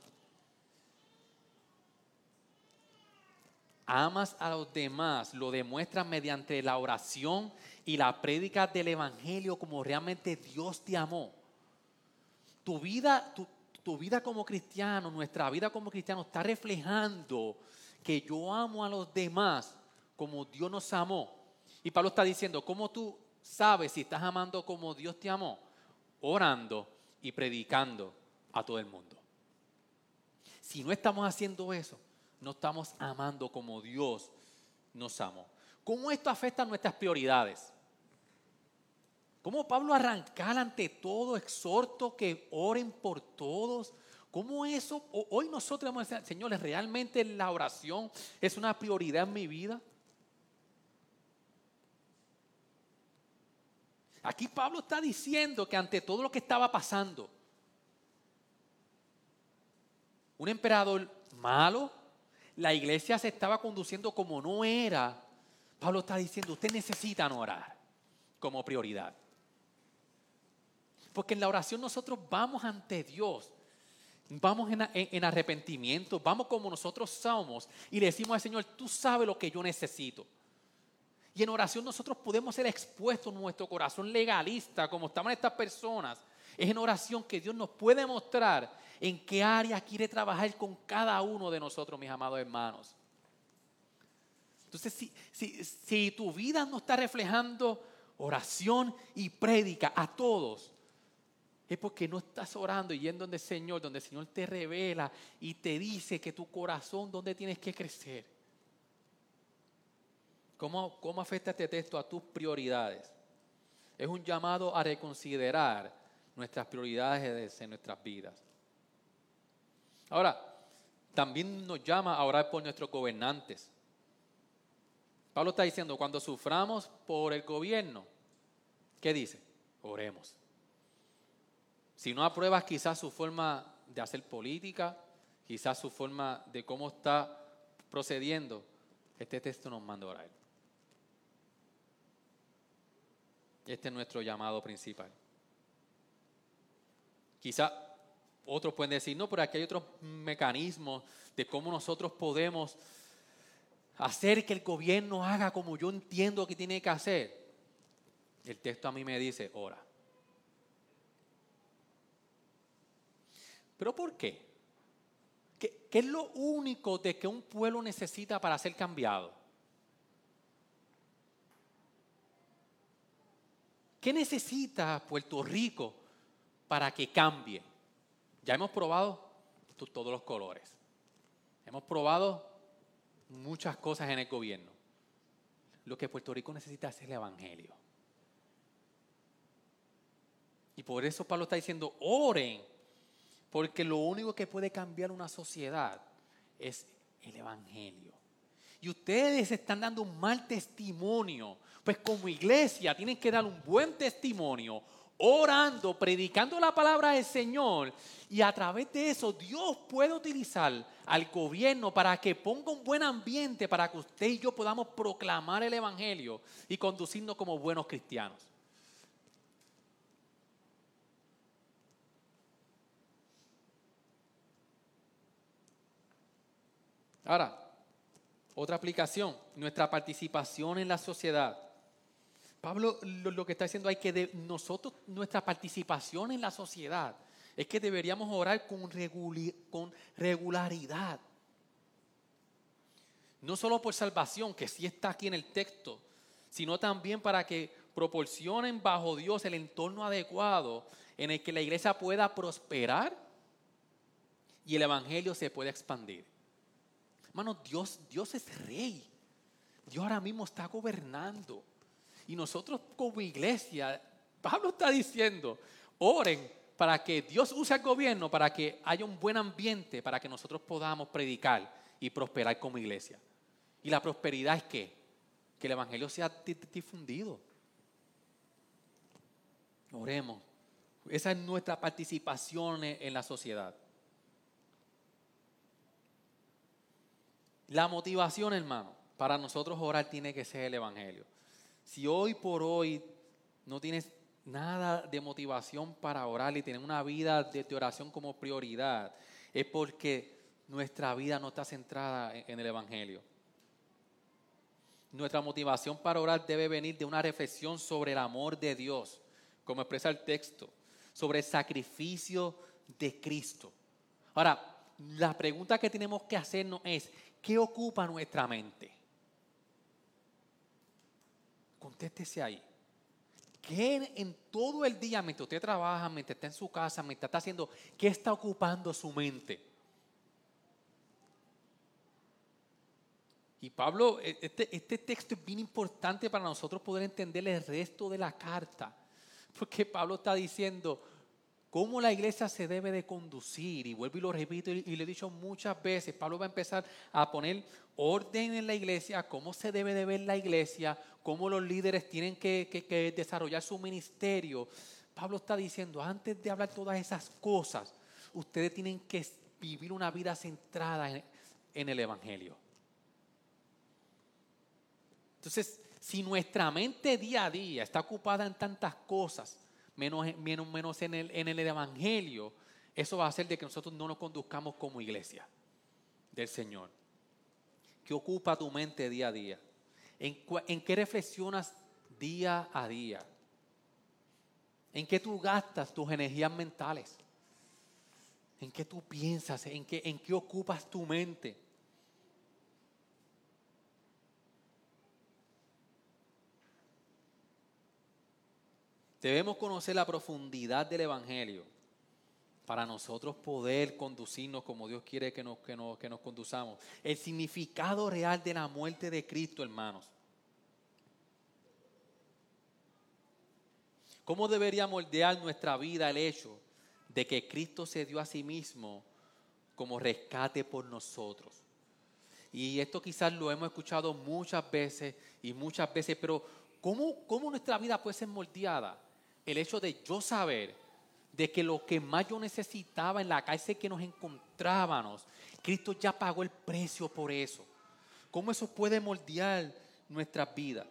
amas 3.85 4.35
a 4.39 4.49
los 4.49 4.73
demás, 4.73 5.35
lo 5.35 5.51
demuestras 5.51 6.07
mediante 6.07 6.63
la 6.63 6.79
oración 6.79 7.53
y 7.85 7.99
la 7.99 8.23
prédica 8.23 8.67
del 8.67 8.89
Evangelio 8.89 9.57
como 9.57 9.85
realmente 9.85 10.37
Dios 10.37 10.81
te 10.81 10.97
amó. 10.97 11.33
Tu 12.65 12.81
vida, 12.81 13.35
tu, 13.35 13.47
vida 13.95 14.23
como 14.23 14.43
cristiano, 14.43 15.11
nuestra 15.11 15.51
vida 15.51 15.69
como 15.69 15.91
cristiano 15.91 16.23
está 16.23 16.43
reflejando 16.43 17.59
que 18.03 18.23
yo 18.23 18.55
amo 18.55 18.83
a 18.83 18.89
los 18.89 19.13
demás 19.13 19.77
como 20.17 20.47
Dios 20.47 20.71
nos 20.71 20.91
amó. 20.95 21.31
Y 21.85 21.91
Pablo 21.91 22.09
está 22.09 22.25
diciendo, 22.25 22.65
¿cómo 22.65 22.91
tú 22.91 23.19
sabes 23.43 23.93
si 23.93 24.01
estás 24.01 24.23
amando 24.23 24.65
como 24.65 24.95
Dios 24.95 25.21
te 25.21 25.29
amó? 25.29 25.59
Orando 26.23 26.89
y 27.21 27.33
predicando 27.33 28.15
a 28.53 28.65
todo 28.65 28.79
el 28.79 28.87
mundo. 28.87 29.17
Si 30.63 30.83
no 30.83 30.91
estamos 30.91 31.29
haciendo 31.29 31.73
eso, 31.73 31.99
no 32.41 32.53
estamos 32.53 32.95
amando 32.99 33.51
como 33.51 33.83
Dios 33.83 34.31
nos 34.95 35.21
amó. 35.21 35.47
¿Cómo 35.85 36.11
esto 36.11 36.31
afecta 36.31 36.65
nuestras 36.65 36.95
prioridades? 36.95 37.73
¿Cómo 39.47 39.69
Pablo 39.69 39.95
arrancar 39.95 40.59
ante 40.59 40.89
todo, 40.89 41.37
exhorto 41.37 42.17
que 42.17 42.49
oren 42.51 42.91
por 42.91 43.21
todos? 43.21 43.95
¿Cómo 44.33 44.67
eso? 44.67 45.05
Hoy 45.31 45.49
nosotros 45.49 45.89
vamos 45.89 46.11
a 46.11 46.17
decir, 46.17 46.27
señores, 46.27 46.61
¿realmente 46.61 47.25
la 47.25 47.53
oración 47.53 48.11
es 48.41 48.57
una 48.57 48.77
prioridad 48.77 49.23
en 49.23 49.33
mi 49.33 49.47
vida? 49.47 49.81
Aquí 54.25 54.49
Pablo 54.49 54.81
está 54.81 55.01
diciendo 55.01 55.69
que 55.69 55.77
ante 55.77 56.01
todo 56.01 56.25
lo 56.25 56.33
que 56.33 56.41
estaba 56.41 56.73
pasando, 56.73 57.31
un 60.39 60.49
emperador 60.49 61.09
malo, 61.37 61.93
la 62.57 62.75
iglesia 62.75 63.17
se 63.17 63.29
estaba 63.29 63.61
conduciendo 63.61 64.11
como 64.11 64.43
no 64.43 64.65
era, 64.65 65.25
Pablo 65.79 66.01
está 66.01 66.17
diciendo, 66.17 66.55
ustedes 66.55 66.75
necesitan 66.75 67.31
orar 67.31 67.79
como 68.41 68.65
prioridad. 68.65 69.15
Porque 71.17 71.33
en 71.33 71.41
la 71.41 71.49
oración 71.49 71.81
nosotros 71.81 72.19
vamos 72.29 72.63
ante 72.63 73.03
Dios, 73.03 73.51
vamos 74.29 74.71
en, 74.71 75.25
arrepentimiento, 75.25 76.21
vamos 76.21 76.47
como 76.47 76.69
nosotros 76.69 77.09
somos 77.09 77.67
y 77.91 77.99
le 77.99 78.05
decimos 78.05 78.35
al 78.35 78.41
Señor, 78.43 78.65
tú 78.65 78.87
sabes 78.87 79.27
lo 79.27 79.39
que 79.39 79.51
yo 79.51 79.63
necesito. 79.63 80.27
Y 81.35 81.43
en 81.43 81.49
oración 81.49 81.87
nosotros 81.87 82.19
podemos 82.19 82.55
ser 82.55 82.67
expuestos 82.67 83.33
nuestro 83.33 83.67
corazón 83.67 84.13
legalista, 84.13 84.91
como 84.91 85.07
estaban 85.07 85.33
estas 85.33 85.53
personas. 85.53 86.19
Es 86.55 86.69
en 86.69 86.77
oración 86.77 87.25
que 87.25 87.41
Dios 87.41 87.55
nos 87.55 87.71
puede 87.71 88.05
mostrar 88.05 88.71
en 89.01 89.19
qué 89.25 89.43
área 89.43 89.81
quiere 89.81 90.09
trabajar 90.09 90.55
con 90.59 90.77
cada 90.85 91.23
uno 91.23 91.51
de 91.51 91.61
nosotros, 91.61 91.99
mis 91.99 92.11
amados 92.11 92.39
hermanos. 92.39 92.95
Entonces, 94.67 94.93
si, 95.33 95.65
si, 95.65 96.11
tu 96.11 96.31
vida 96.31 96.67
no 96.67 96.77
está 96.77 96.95
reflejando 96.95 97.83
oración 98.19 98.95
y 99.15 99.31
prédica 99.31 99.95
a 99.97 100.07
todos, 100.07 100.76
es 101.69 101.79
porque 101.79 102.07
no 102.07 102.19
estás 102.19 102.55
orando 102.55 102.95
y 102.95 103.01
yendo 103.01 103.25
donde 103.25 103.37
el 103.37 103.43
Señor, 103.43 103.81
donde 103.81 103.99
el 103.99 104.05
Señor 104.05 104.27
te 104.27 104.47
revela 104.47 105.11
y 105.41 105.55
te 105.55 105.79
dice 105.79 106.21
que 106.21 106.33
tu 106.33 106.49
corazón, 106.51 107.11
donde 107.11 107.35
tienes 107.35 107.59
que 107.59 107.75
crecer. 107.75 108.25
¿Cómo, 110.57 110.99
¿Cómo 111.01 111.21
afecta 111.21 111.51
este 111.51 111.69
texto 111.69 111.99
a 111.99 112.09
tus 112.09 112.23
prioridades? 112.23 113.13
Es 113.99 114.07
un 114.07 114.23
llamado 114.23 114.75
a 114.75 114.83
reconsiderar 114.83 115.93
nuestras 116.37 116.67
prioridades 116.67 117.61
en 117.61 117.71
nuestras 117.71 118.03
vidas. 118.03 118.35
Ahora, 120.11 120.41
también 121.15 121.67
nos 121.67 121.83
llama 121.83 122.15
a 122.15 122.23
orar 122.23 122.49
por 122.51 122.63
nuestros 122.63 122.91
gobernantes. 122.91 123.71
Pablo 125.33 125.51
está 125.51 125.65
diciendo, 125.65 125.97
cuando 125.97 126.21
suframos 126.21 126.89
por 127.07 127.33
el 127.33 127.43
gobierno, 127.43 128.07
¿qué 129.01 129.13
dice? 129.13 129.41
Oremos. 129.83 130.35
Si 131.97 132.13
no 132.13 132.25
apruebas 132.25 132.65
quizás 132.65 132.99
su 132.99 133.11
forma 133.11 133.75
de 133.87 134.01
hacer 134.03 134.23
política, 134.23 134.97
quizás 135.47 135.79
su 135.79 135.91
forma 135.91 136.45
de 136.53 136.65
cómo 136.65 136.89
está 136.89 137.43
procediendo, 137.91 138.63
este 139.19 139.41
texto 139.41 139.71
nos 139.71 139.83
manda 139.83 140.07
a 140.07 140.11
orar. 140.11 140.31
Este 143.67 143.89
es 143.89 143.95
nuestro 143.95 144.21
llamado 144.21 144.63
principal. 144.63 145.11
Quizá 147.41 147.73
otros 148.45 148.75
pueden 148.75 148.91
decir, 148.91 149.17
no, 149.17 149.29
pero 149.29 149.43
aquí 149.43 149.57
hay 149.57 149.65
otros 149.65 149.83
mecanismos 150.03 151.03
de 151.35 151.47
cómo 151.47 151.71
nosotros 151.71 152.13
podemos 152.13 152.77
hacer 153.97 154.45
que 154.45 154.53
el 154.53 154.61
gobierno 154.61 155.25
haga 155.25 155.51
como 155.51 155.77
yo 155.77 155.91
entiendo 155.91 156.47
que 156.47 156.55
tiene 156.55 156.81
que 156.83 156.91
hacer. 156.91 157.47
El 158.45 158.59
texto 158.59 158.87
a 158.87 158.93
mí 158.93 159.05
me 159.05 159.19
dice, 159.19 159.51
ora. 159.55 159.83
¿Pero 163.77 163.95
por 163.95 164.17
qué? 164.17 164.47
¿Qué, 165.59 165.89
es 165.91 166.05
lo 166.05 166.25
único 166.33 166.99
de 166.99 167.19
que 167.19 167.27
un 167.27 167.43
pueblo 167.43 167.83
necesita 167.83 168.41
para 168.41 168.59
ser 168.59 168.75
cambiado? 168.75 169.33
¿Qué 174.01 174.13
necesita 174.13 175.03
Puerto 175.07 175.43
Rico 175.43 175.95
para 176.69 176.91
que 176.93 177.11
cambie? 177.11 177.63
Ya 178.45 178.55
hemos 178.55 178.71
probado 178.71 179.27
todos 179.93 180.13
los 180.13 180.23
colores. 180.23 180.73
Hemos 181.65 181.83
probado 181.83 182.49
muchas 183.29 183.77
cosas 183.77 184.09
en 184.11 184.19
el 184.19 184.27
gobierno. 184.27 184.71
Lo 185.87 185.99
que 185.99 186.09
Puerto 186.09 186.33
Rico 186.33 186.53
necesita 186.53 186.89
es 186.89 187.01
el 187.03 187.13
Evangelio. 187.13 187.75
Y 190.77 190.83
por 190.83 191.05
eso 191.05 191.25
Pablo 191.25 191.45
está 191.45 191.57
diciendo, 191.57 191.97
oren, 192.01 192.63
porque 193.57 193.85
lo 193.85 193.97
único 193.97 194.35
que 194.35 194.47
puede 194.47 194.71
cambiar 194.71 195.11
una 195.11 195.31
sociedad 195.31 195.99
es 196.59 196.87
el 197.23 197.37
Evangelio. 197.37 198.13
Y 198.83 198.91
ustedes 198.91 199.51
están 199.51 199.81
dando 199.81 200.03
un 200.03 200.21
mal 200.21 200.47
testimonio, 200.47 201.57
pues 201.83 201.97
como 201.97 202.29
iglesia 202.29 202.95
tienen 202.95 203.17
que 203.17 203.31
dar 203.31 203.47
un 203.47 203.63
buen 203.65 203.97
testimonio 203.97 204.83
orando, 205.17 205.99
predicando 205.99 206.61
la 206.61 206.75
palabra 206.75 207.13
del 207.13 207.25
Señor 207.25 207.95
y 208.29 208.43
a 208.43 208.53
través 208.53 208.93
de 208.93 209.09
eso 209.09 209.33
Dios 209.33 209.79
puede 209.89 210.13
utilizar 210.13 210.87
al 211.07 211.25
gobierno 211.31 211.95
para 211.95 212.15
que 212.19 212.35
ponga 212.35 212.71
un 212.71 212.85
buen 212.85 213.03
ambiente 213.03 213.67
para 213.69 213.91
que 213.91 213.97
usted 213.97 214.27
y 214.27 214.39
yo 214.39 214.53
podamos 214.53 214.89
proclamar 214.89 215.63
el 215.63 215.73
Evangelio 215.73 216.43
y 216.69 216.77
conducirnos 216.77 217.37
como 217.37 217.59
buenos 217.59 217.87
cristianos. 217.87 218.39
Ahora, 227.27 227.59
otra 228.55 228.77
aplicación, 228.77 229.37
nuestra 229.57 229.91
participación 229.91 230.79
en 230.79 230.89
la 230.89 230.97
sociedad. 230.97 231.59
Pablo 232.61 232.99
lo, 233.03 233.45
que 233.45 233.53
está 233.53 233.65
diciendo 233.65 233.89
hay 233.89 233.97
que 233.97 234.13
de 234.13 234.31
nosotros, 234.33 234.95
nuestra 235.09 235.45
participación 235.45 236.33
en 236.33 236.41
la 236.41 236.51
sociedad, 236.51 237.17
es 237.57 237.67
que 237.67 237.81
deberíamos 237.81 238.33
orar 238.33 238.67
con, 238.67 238.89
con 239.71 239.93
regularidad. 240.17 241.21
No 243.43 243.57
solo 243.57 243.83
por 243.83 243.93
salvación, 243.93 244.55
que 244.55 244.69
sí 244.69 244.87
está 244.87 245.11
aquí 245.11 245.27
en 245.27 245.35
el 245.35 245.53
texto, 245.53 246.01
sino 246.49 246.79
también 246.79 247.21
para 247.21 247.45
que 247.47 247.75
proporcionen 247.95 248.81
bajo 248.81 249.17
Dios 249.17 249.45
el 249.45 249.55
entorno 249.55 250.05
adecuado 250.05 250.87
en 251.19 251.33
el 251.33 251.43
que 251.43 251.53
la 251.53 251.61
iglesia 251.61 251.99
pueda 251.99 252.35
prosperar 252.35 253.17
y 254.65 254.77
el 254.77 254.83
evangelio 254.83 255.35
se 255.35 255.51
pueda 255.51 255.71
expandir. 255.71 256.36
Hermano, 257.37 257.61
Dios, 257.63 258.01
Dios 258.09 258.35
es 258.35 258.67
rey. 258.67 259.05
Dios 259.85 260.03
ahora 260.03 260.23
mismo 260.23 260.45
está 260.45 260.65
gobernando. 260.69 261.63
Y 262.29 262.35
nosotros 262.35 262.81
como 262.97 263.21
iglesia, 263.21 264.01
Pablo 264.41 264.71
está 264.71 264.91
diciendo, 264.91 265.59
oren 265.99 266.51
para 266.79 267.05
que 267.05 267.21
Dios 267.21 267.53
use 267.53 267.75
el 267.75 267.83
gobierno, 267.83 268.31
para 268.31 268.51
que 268.55 268.81
haya 268.83 269.05
un 269.05 269.21
buen 269.21 269.37
ambiente, 269.37 270.03
para 270.03 270.19
que 270.19 270.31
nosotros 270.31 270.63
podamos 270.63 271.09
predicar 271.09 271.71
y 272.01 272.09
prosperar 272.09 272.59
como 272.59 272.79
iglesia. 272.79 273.21
Y 273.83 273.91
la 273.91 274.01
prosperidad 274.01 274.57
es 274.57 274.63
que, 274.63 274.97
que 275.59 275.67
el 275.67 275.73
Evangelio 275.73 276.09
sea 276.09 276.33
difundido. 276.73 277.39
Oremos. 279.93 280.41
Esa 281.11 281.33
es 281.33 281.37
nuestra 281.37 281.79
participación 281.79 282.83
en 282.83 283.13
la 283.13 283.23
sociedad. 283.23 283.75
La 287.69 287.89
motivación, 287.89 288.53
hermano, 288.53 288.95
para 289.17 289.39
nosotros 289.39 289.79
orar 289.81 290.09
tiene 290.09 290.33
que 290.33 290.45
ser 290.45 290.65
el 290.65 290.75
Evangelio. 290.75 291.25
Si 291.83 292.07
hoy 292.07 292.35
por 292.35 292.63
hoy 292.63 293.03
no 293.65 293.81
tienes 293.81 294.13
nada 294.45 295.03
de 295.03 295.21
motivación 295.21 295.95
para 295.95 296.27
orar 296.27 296.57
y 296.57 296.63
tener 296.63 296.81
una 296.81 297.03
vida 297.03 297.43
de, 297.43 297.67
oración 297.75 298.11
como 298.11 298.39
prioridad, 298.39 299.15
es 299.53 299.67
porque 299.67 300.39
nuestra 300.69 301.15
vida 301.15 301.39
no 301.39 301.49
está 301.49 301.65
centrada 301.65 302.33
en, 302.35 302.59
el 302.61 302.67
Evangelio. 302.67 303.21
Nuestra 305.11 305.41
motivación 305.41 305.99
para 305.99 306.21
orar 306.21 306.47
debe 306.47 306.69
venir 306.69 306.97
de 306.97 307.05
una 307.05 307.23
reflexión 307.23 307.79
sobre 307.79 308.13
el 308.13 308.19
amor 308.19 308.59
de 308.59 308.77
Dios, 308.77 309.21
como 309.65 309.81
expresa 309.83 310.09
el 310.09 310.23
texto, 310.25 310.71
sobre 311.13 311.39
el 311.39 311.45
sacrificio 311.45 312.57
de 312.99 313.21
Cristo. 313.21 313.73
Ahora, 314.35 314.77
la 314.99 315.37
pregunta 315.37 315.79
que 315.79 315.91
tenemos 315.91 316.23
que 316.25 316.37
hacernos 316.37 316.81
es, 316.85 317.11
¿qué 317.47 317.57
ocupa 317.59 318.05
nuestra 318.09 318.45
mente? 318.49 318.91
Contéstese 321.79 322.43
ahí. 322.43 322.61
¿Qué 323.63 324.13
en 324.17 324.35
todo 324.51 324.85
el 324.85 324.99
día, 324.99 325.23
mientras 325.23 325.45
usted 325.45 325.61
trabaja, 325.61 326.09
mientras 326.09 326.35
está 326.35 326.49
en 326.49 326.53
su 326.53 326.69
casa, 326.69 327.05
mientras 327.05 327.29
está 327.29 327.39
haciendo, 327.39 327.71
qué 327.97 328.09
está 328.09 328.33
ocupando 328.33 328.93
su 328.93 329.13
mente? 329.13 329.61
Y 333.61 333.71
Pablo, 333.71 334.19
e, 334.21 334.39
este, 334.43 334.75
este 334.75 334.99
texto 334.99 335.37
es 335.37 335.45
bien 335.45 335.61
importante 335.61 336.29
para 336.29 336.43
nosotros 336.43 336.83
poder 336.83 337.05
entender 337.05 337.47
el 337.47 337.65
resto 337.65 338.09
de 338.09 338.19
la 338.19 338.37
carta. 338.37 338.93
Porque 339.57 339.87
Pablo 339.87 340.17
está 340.17 340.35
diciendo, 340.35 341.01
cómo 341.77 342.01
la 342.01 342.11
iglesia 342.11 342.49
se 342.49 342.67
debe 342.67 342.91
de 342.91 343.05
conducir. 343.05 343.87
Y 343.87 343.93
vuelvo 343.93 344.17
y 344.17 344.23
lo 344.23 344.33
repito 344.33 344.71
y, 344.71 344.97
le 344.97 345.03
he 345.03 345.07
dicho 345.07 345.29
muchas 345.29 345.83
veces, 345.83 346.15
Pablo 346.15 346.39
va 346.39 346.47
a 346.47 346.49
empezar 346.49 346.83
a 347.13 347.31
poner 347.31 347.63
orden 347.97 348.55
en 348.55 348.67
la 348.67 348.75
iglesia, 348.75 349.29
cómo 349.29 349.53
se 349.53 349.73
debe 349.73 349.93
de 349.93 350.07
ver 350.07 350.21
la 350.21 350.39
iglesia, 350.39 350.99
cómo 351.23 351.51
los 351.51 351.63
líderes 351.63 352.09
tienen 352.09 352.37
que, 352.37 353.13
desarrollar 353.15 353.61
su 353.61 353.79
ministerio. 353.79 354.67
Pablo 355.13 355.37
está 355.37 355.55
diciendo, 355.55 356.03
antes 356.03 356.43
de 356.43 356.51
hablar 356.51 356.73
todas 356.73 356.99
esas 356.99 357.31
cosas, 357.43 357.93
ustedes 358.33 358.73
tienen 358.73 359.01
que 359.01 359.27
vivir 359.61 359.93
una 359.93 360.11
vida 360.11 360.35
centrada 360.35 361.11
en 361.75 361.89
el 361.91 362.01
Evangelio. 362.01 362.57
Entonces, 365.41 365.79
si 366.01 366.23
nuestra 366.23 366.71
mente 366.71 367.19
día 367.19 367.45
a 367.45 367.51
día 367.51 367.83
está 367.83 368.01
ocupada 368.01 368.47
en 368.47 368.55
tantas 368.55 368.95
cosas, 368.95 369.59
menos, 369.97 370.27
menos, 370.37 371.03
en, 371.03 371.15
el, 371.15 371.31
en 371.33 371.49
el 371.49 371.59
Evangelio, 371.59 372.53
eso 372.95 373.17
va 373.17 373.27
a 373.27 373.29
hacer 373.29 373.49
de 373.49 373.59
que 373.59 373.65
nosotros 373.65 373.95
no 373.95 374.07
nos 374.07 374.17
conduzcamos 374.17 374.75
como 374.77 375.01
iglesia 375.01 375.47
del 376.33 376.49
Señor. 376.49 376.91
¿Qué 378.05 378.15
ocupa 378.15 378.57
tu 378.57 378.71
mente 378.71 379.11
día 379.11 379.29
a 379.29 379.33
día? 379.33 379.61
¿En, 380.19 380.39
en 380.69 380.81
qué 380.81 380.97
reflexionas 380.97 381.75
día 382.19 382.69
a 382.73 382.87
día? 382.87 383.27
¿En 384.93 385.07
qué 385.07 385.21
tú 385.21 385.39
gastas 385.39 385.93
tus 385.93 386.11
energías 386.11 386.51
mentales? 386.53 387.17
¿En 388.61 388.71
qué 388.71 388.85
tú 388.85 389.03
piensas? 389.03 389.67
¿En 389.67 389.85
qué, 389.85 390.01
en 390.05 390.19
qué 390.19 390.33
ocupas 390.33 390.89
tu 390.89 391.05
mente? 391.05 391.66
Debemos 399.27 399.57
conocer 399.57 399.97
la 399.97 400.07
profundidad 400.07 400.87
del 400.87 401.01
Evangelio 401.01 401.65
para 402.65 402.87
nosotros 402.87 403.35
poder 403.35 403.97
conducirnos 403.97 404.63
como 404.63 404.87
Dios 404.87 405.03
quiere 405.03 405.33
que 405.33 405.43
nos, 405.43 405.59
que 405.59 405.77
nos, 405.77 405.99
que 405.99 406.09
nos 406.09 406.21
conduzamos. 406.21 406.79
El 407.03 407.17
significado 407.17 408.09
real 408.09 408.41
de 408.45 408.55
la 408.55 408.69
muerte 408.69 409.11
de 409.11 409.27
Cristo, 409.27 409.65
hermanos. 409.65 410.05
¿Cómo 414.25 414.47
debería 414.47 414.87
moldear 414.87 415.41
nuestra 415.41 415.77
vida 415.77 416.09
el 416.09 416.19
hecho 416.19 416.61
de 417.09 417.27
que 417.27 417.49
Cristo 417.49 417.85
se 417.85 418.07
dio 418.07 418.21
a 418.21 418.27
sí 418.27 418.45
mismo 418.45 419.03
como 419.75 419.99
rescate 419.99 420.63
por 420.63 420.85
nosotros? 420.85 421.53
Y 422.53 422.79
esto 422.79 423.03
quizás 423.03 423.33
lo 423.33 423.51
hemos 423.51 423.67
escuchado 423.67 424.15
muchas 424.15 424.71
veces 424.71 425.17
y 425.43 425.53
muchas 425.53 425.93
veces, 425.93 426.17
pero 426.17 426.47
¿cómo, 426.81 427.27
cómo 427.27 427.51
nuestra 427.51 427.77
vida 427.77 428.01
puede 428.01 428.15
ser 428.15 428.29
moldeada? 428.29 429.03
El 429.47 429.59
hecho 429.59 429.79
de 429.81 430.03
yo 430.03 430.21
saber 430.21 430.75
de 431.33 431.53
que 431.53 431.63
lo 431.63 431.87
que 431.87 432.01
más 432.01 432.27
yo 432.29 432.41
necesitaba 432.41 433.21
en 433.21 433.29
la 433.29 433.45
calle 433.45 433.77
que 433.77 433.89
nos 433.89 434.01
encontrábamos, 434.01 435.23
Cristo 435.63 435.93
ya 435.93 436.13
pagó 436.13 436.43
el 436.43 436.51
precio 436.51 437.09
por 437.09 437.31
eso. 437.31 437.65
¿Cómo 438.31 438.51
eso 438.51 438.67
puede 438.67 438.99
moldear 439.01 439.73
nuestras 440.09 440.53
vidas? 440.55 440.87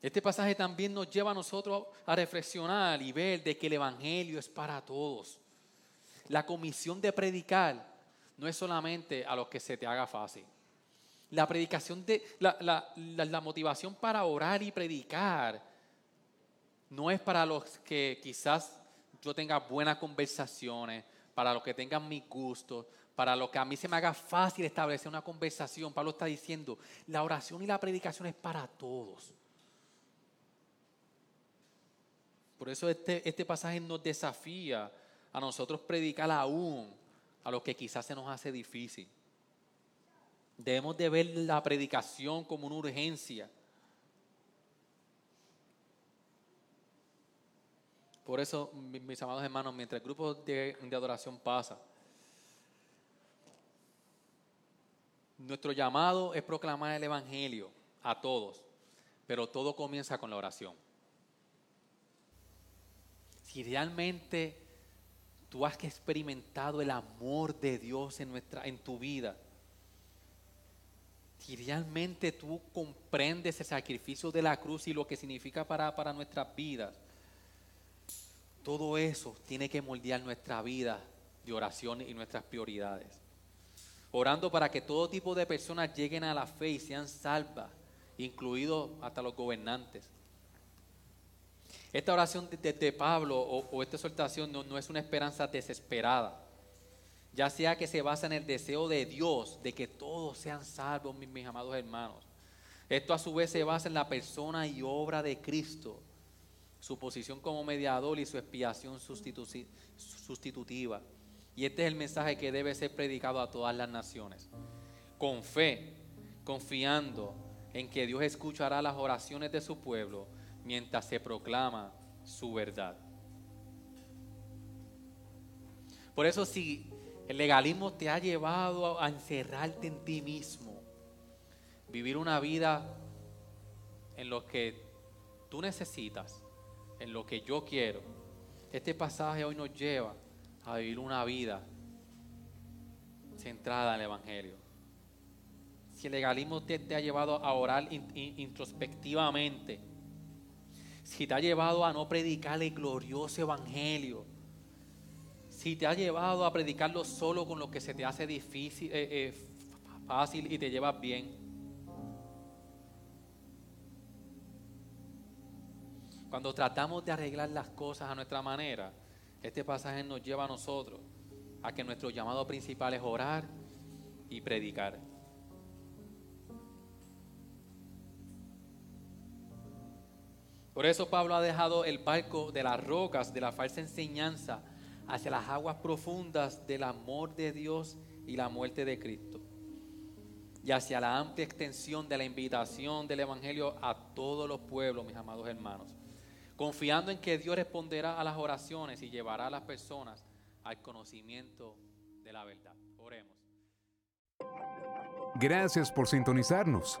Este 0.00 0.22
pasaje 0.22 0.54
también 0.54 0.94
nos 0.94 1.10
lleva 1.10 1.32
a 1.32 1.34
nosotros 1.34 1.84
a 2.06 2.14
reflexionar 2.14 3.02
y 3.02 3.10
ver 3.10 3.42
de 3.42 3.58
que 3.58 3.66
el 3.66 3.72
Evangelio 3.74 4.38
es 4.38 4.48
para 4.48 4.80
todos. 4.80 5.38
La 6.28 6.46
comisión 6.46 7.00
de 7.00 7.12
predicar 7.12 7.84
no 8.36 8.46
es 8.46 8.56
solamente 8.56 9.24
a 9.24 9.34
los 9.34 9.48
que 9.48 9.58
se 9.58 9.76
te 9.76 9.86
haga 9.86 10.06
fácil. 10.06 10.44
La 11.30 11.46
predicación 11.46 12.04
de 12.06 12.22
la, 12.38 13.40
motivación 13.42 13.94
para 13.94 14.24
orar 14.24 14.62
y 14.62 14.72
predicar 14.72 15.62
no 16.90 17.10
es 17.10 17.20
para 17.20 17.44
los 17.44 17.78
que 17.80 18.18
quizás 18.22 18.78
yo 19.20 19.34
tenga 19.34 19.58
buenas 19.58 19.98
conversaciones, 19.98 21.04
para 21.34 21.52
los 21.52 21.62
que 21.62 21.74
tengan 21.74 22.08
mi 22.08 22.24
gusto, 22.28 22.88
para 23.14 23.36
los 23.36 23.50
que 23.50 23.58
a 23.58 23.64
mí 23.64 23.76
se 23.76 23.88
me 23.88 23.96
haga 23.96 24.14
fácil 24.14 24.64
establecer 24.64 25.08
una 25.08 25.20
conversación. 25.20 25.92
Pablo 25.92 26.12
está 26.12 26.24
diciendo, 26.24 26.78
la 27.08 27.22
oración 27.22 27.62
y 27.62 27.66
la 27.66 27.78
predicación 27.78 28.26
es 28.28 28.34
para 28.34 28.66
todos. 28.66 29.34
Por 32.58 32.70
eso 32.70 32.88
este, 32.88 33.28
este 33.28 33.44
pasaje 33.44 33.80
nos 33.80 34.02
desafía 34.02 34.90
a 35.32 35.40
nosotros 35.40 35.80
predicar 35.80 36.30
aún 36.30 36.92
a 37.44 37.50
los 37.50 37.62
que 37.62 37.76
quizás 37.76 38.06
se 38.06 38.14
nos 38.14 38.28
hace 38.28 38.50
difícil. 38.50 39.08
Debemos 40.58 40.94
de 40.96 41.08
ver 41.08 41.26
la 41.36 41.62
predicación 41.62 42.44
como 42.44 42.66
una 42.66 42.76
urgencia. 42.76 43.48
Por 48.26 48.40
eso, 48.40 48.70
mis 48.74 49.22
amados 49.22 49.42
hermanos, 49.42 49.74
mientras 49.74 49.98
el 50.00 50.04
grupo 50.04 50.34
de, 50.34 50.76
de 50.78 50.96
adoración 50.96 51.38
pasa, 51.38 51.80
nuestro 55.38 55.72
llamado 55.72 56.34
es 56.34 56.42
proclamar 56.42 56.94
el 56.96 57.04
Evangelio 57.04 57.70
a 58.02 58.20
todos, 58.20 58.62
pero 59.26 59.48
todo 59.48 59.74
comienza 59.74 60.18
con 60.18 60.28
la 60.28 60.36
oración 60.36 60.74
si 63.48 63.64
realmente 63.64 64.58
tú 65.48 65.64
has 65.64 65.82
experimentado 65.82 66.82
el 66.82 66.90
amor 66.90 67.58
de 67.58 67.78
Dios 67.78 68.20
en, 68.20 68.30
nuestra, 68.30 68.66
en 68.66 68.76
tu 68.76 68.98
vida, 68.98 69.38
si 71.38 71.56
realmente 71.56 72.32
tú 72.32 72.60
comprendes 72.72 73.60
el 73.60 73.66
sacrificio 73.66 74.30
de 74.30 74.42
la 74.42 74.56
cruz 74.58 74.88
y 74.88 74.92
lo 74.92 75.06
que 75.06 75.16
significa 75.16 75.64
para, 75.64 75.94
para 75.94 76.12
nuestras 76.12 76.54
vidas, 76.54 76.94
todo 78.64 78.98
eso 78.98 79.34
tiene 79.46 79.68
que 79.68 79.80
moldear 79.80 80.20
nuestra 80.20 80.60
vida 80.62 81.00
de 81.44 81.52
oración 81.52 82.02
y 82.02 82.12
nuestras 82.12 82.42
prioridades. 82.44 83.08
Orando 84.10 84.50
para 84.50 84.70
que 84.70 84.80
todo 84.80 85.08
tipo 85.08 85.34
de 85.34 85.46
personas 85.46 85.94
lleguen 85.94 86.24
a 86.24 86.34
la 86.34 86.46
fe 86.46 86.70
y 86.70 86.80
sean 86.80 87.08
salvas, 87.08 87.70
incluidos 88.16 88.90
hasta 89.00 89.22
los 89.22 89.34
gobernantes. 89.34 90.04
Esta 91.92 92.12
oración 92.12 92.48
de, 92.50 92.92
Pablo 92.92 93.40
o, 93.40 93.82
esta 93.82 93.96
exhortación 93.96 94.52
no, 94.52 94.78
es 94.78 94.90
una 94.90 95.00
esperanza 95.00 95.46
desesperada, 95.46 96.38
ya 97.38 97.48
sea 97.48 97.78
que 97.78 97.86
se 97.86 98.02
basa 98.02 98.26
en 98.26 98.32
el 98.32 98.44
deseo 98.44 98.88
de 98.88 99.06
Dios 99.06 99.60
de 99.62 99.72
que 99.72 99.86
todos 99.86 100.38
sean 100.38 100.64
salvos, 100.64 101.16
mis, 101.16 101.46
amados 101.46 101.76
hermanos. 101.76 102.26
Esto 102.88 103.14
a 103.14 103.18
su 103.20 103.32
vez 103.32 103.48
se 103.48 103.62
basa 103.62 103.86
en 103.86 103.94
la 103.94 104.08
persona 104.08 104.66
y 104.66 104.82
obra 104.82 105.22
de 105.22 105.40
Cristo, 105.40 106.02
su 106.80 106.98
posición 106.98 107.38
como 107.38 107.62
mediador 107.62 108.18
y 108.18 108.26
su 108.26 108.38
expiación 108.38 108.98
sustitutiva. 108.98 111.00
Y 111.54 111.64
este 111.64 111.82
es 111.82 111.88
el 111.92 111.94
mensaje 111.94 112.36
que 112.36 112.50
debe 112.50 112.74
ser 112.74 112.96
predicado 112.96 113.40
a 113.40 113.52
todas 113.52 113.76
las 113.76 113.88
naciones. 113.88 114.50
Con 115.16 115.44
fe, 115.44 115.94
confiando 116.42 117.36
en 117.72 117.88
que 117.88 118.08
Dios 118.08 118.22
escuchará 118.22 118.82
las 118.82 118.96
oraciones 118.96 119.52
de 119.52 119.60
su 119.60 119.78
pueblo 119.78 120.26
mientras 120.64 121.08
se 121.08 121.20
proclama 121.20 121.92
su 122.24 122.52
verdad. 122.52 122.96
Por 126.16 126.26
eso 126.26 126.44
si 126.44 126.87
el 127.28 127.36
legalismo 127.36 127.92
te 127.92 128.08
ha 128.08 128.18
llevado 128.18 128.98
a 129.00 129.06
encerrarte 129.06 129.86
en 129.86 130.02
ti 130.02 130.22
mismo, 130.22 130.82
vivir 131.90 132.16
una 132.16 132.40
vida 132.40 132.96
en 134.16 134.30
lo 134.30 134.46
que 134.46 134.82
tú 135.50 135.60
necesitas, 135.60 136.42
en 136.98 137.12
lo 137.12 137.26
que 137.26 137.42
yo 137.42 137.66
quiero, 137.66 138.00
este 138.72 138.94
pasaje 138.94 139.44
hoy 139.44 139.54
nos 139.54 139.72
lleva 139.74 140.14
a 140.64 140.78
vivir 140.78 140.98
una 140.98 141.22
vida 141.26 141.62
centrada 143.36 143.94
en 143.94 144.00
el 144.00 144.06
Evangelio. 144.06 144.56
Si 145.92 146.06
el 146.06 146.12
legalismo 146.12 146.62
te, 146.62 146.94
ha 146.94 147.00
llevado 147.00 147.44
a 147.44 147.52
orar 147.52 147.88
introspectivamente, 147.92 149.80
si 151.02 151.26
te 151.26 151.34
ha 151.34 151.40
llevado 151.40 151.84
a 151.84 151.92
no 151.92 152.08
predicar 152.08 152.62
el 152.62 152.70
glorioso 152.70 153.42
evangelio, 153.42 154.24
si 155.68 155.76
te 155.76 155.86
ha 155.86 155.92
llevado 155.92 156.46
a 156.46 156.50
predicarlo 156.50 157.04
solo 157.04 157.46
con 157.46 157.58
lo 157.58 157.70
que 157.70 157.78
se 157.78 157.92
te 157.92 158.02
hace 158.02 158.26
difícil, 158.26 158.90
eh, 158.90 159.08
eh, 159.10 159.34
fácil 160.06 160.50
y 160.50 160.58
te 160.58 160.70
llevas 160.70 160.98
bien. 160.98 161.36
Cuando 166.30 166.54
tratamos 166.54 167.04
de 167.04 167.12
arreglar 167.12 167.50
las 167.50 167.68
cosas 167.68 168.10
a 168.10 168.14
nuestra 168.14 168.40
manera, 168.40 168.90
este 169.42 169.62
pasaje 169.62 170.02
nos 170.02 170.22
lleva 170.22 170.46
a 170.46 170.48
nosotros 170.48 171.00
a 171.62 171.70
que 171.70 171.84
nuestro 171.84 172.08
llamado 172.08 172.46
principal 172.46 172.94
es 172.94 173.02
orar 173.02 173.44
y 174.30 174.40
predicar. 174.40 174.98
Por 180.72 180.86
eso 180.86 181.10
Pablo 181.10 181.34
ha 181.34 181.42
dejado 181.42 181.84
el 181.84 181.98
barco 181.98 182.52
de 182.52 182.62
las 182.62 182.82
rocas, 182.82 183.34
de 183.34 183.42
la 183.42 183.52
falsa 183.52 183.82
enseñanza, 183.82 184.62
hacia 185.08 185.30
las 185.30 185.48
aguas 185.48 185.76
profundas 185.76 186.66
del 186.66 186.82
amor 186.82 187.34
de 187.34 187.52
Dios 187.52 187.98
y 188.26 188.36
la 188.36 188.48
muerte 188.48 188.84
de 188.84 188.98
Cristo. 188.98 189.40
Y 190.62 190.70
hacia 190.70 191.00
la 191.00 191.18
amplia 191.18 191.44
extensión 191.44 192.08
de 192.08 192.18
la 192.18 192.24
invitación 192.24 193.08
del 193.08 193.20
Evangelio 193.20 193.76
a 193.80 193.94
todos 194.14 194.46
los 194.46 194.60
pueblos, 194.60 195.06
mis 195.06 195.16
amados 195.16 195.48
hermanos. 195.48 195.94
Confiando 196.56 197.10
en 197.10 197.18
que 197.18 197.38
Dios 197.38 197.56
responderá 197.56 198.20
a 198.20 198.24
las 198.24 198.36
oraciones 198.36 199.00
y 199.00 199.08
llevará 199.08 199.46
a 199.46 199.50
las 199.50 199.62
personas 199.62 200.24
al 200.64 200.82
conocimiento 200.82 201.76
de 202.22 202.32
la 202.32 202.44
verdad. 202.44 202.74
Oremos. 202.98 203.34
Gracias 205.36 205.90
por 205.90 206.06
sintonizarnos. 206.06 207.00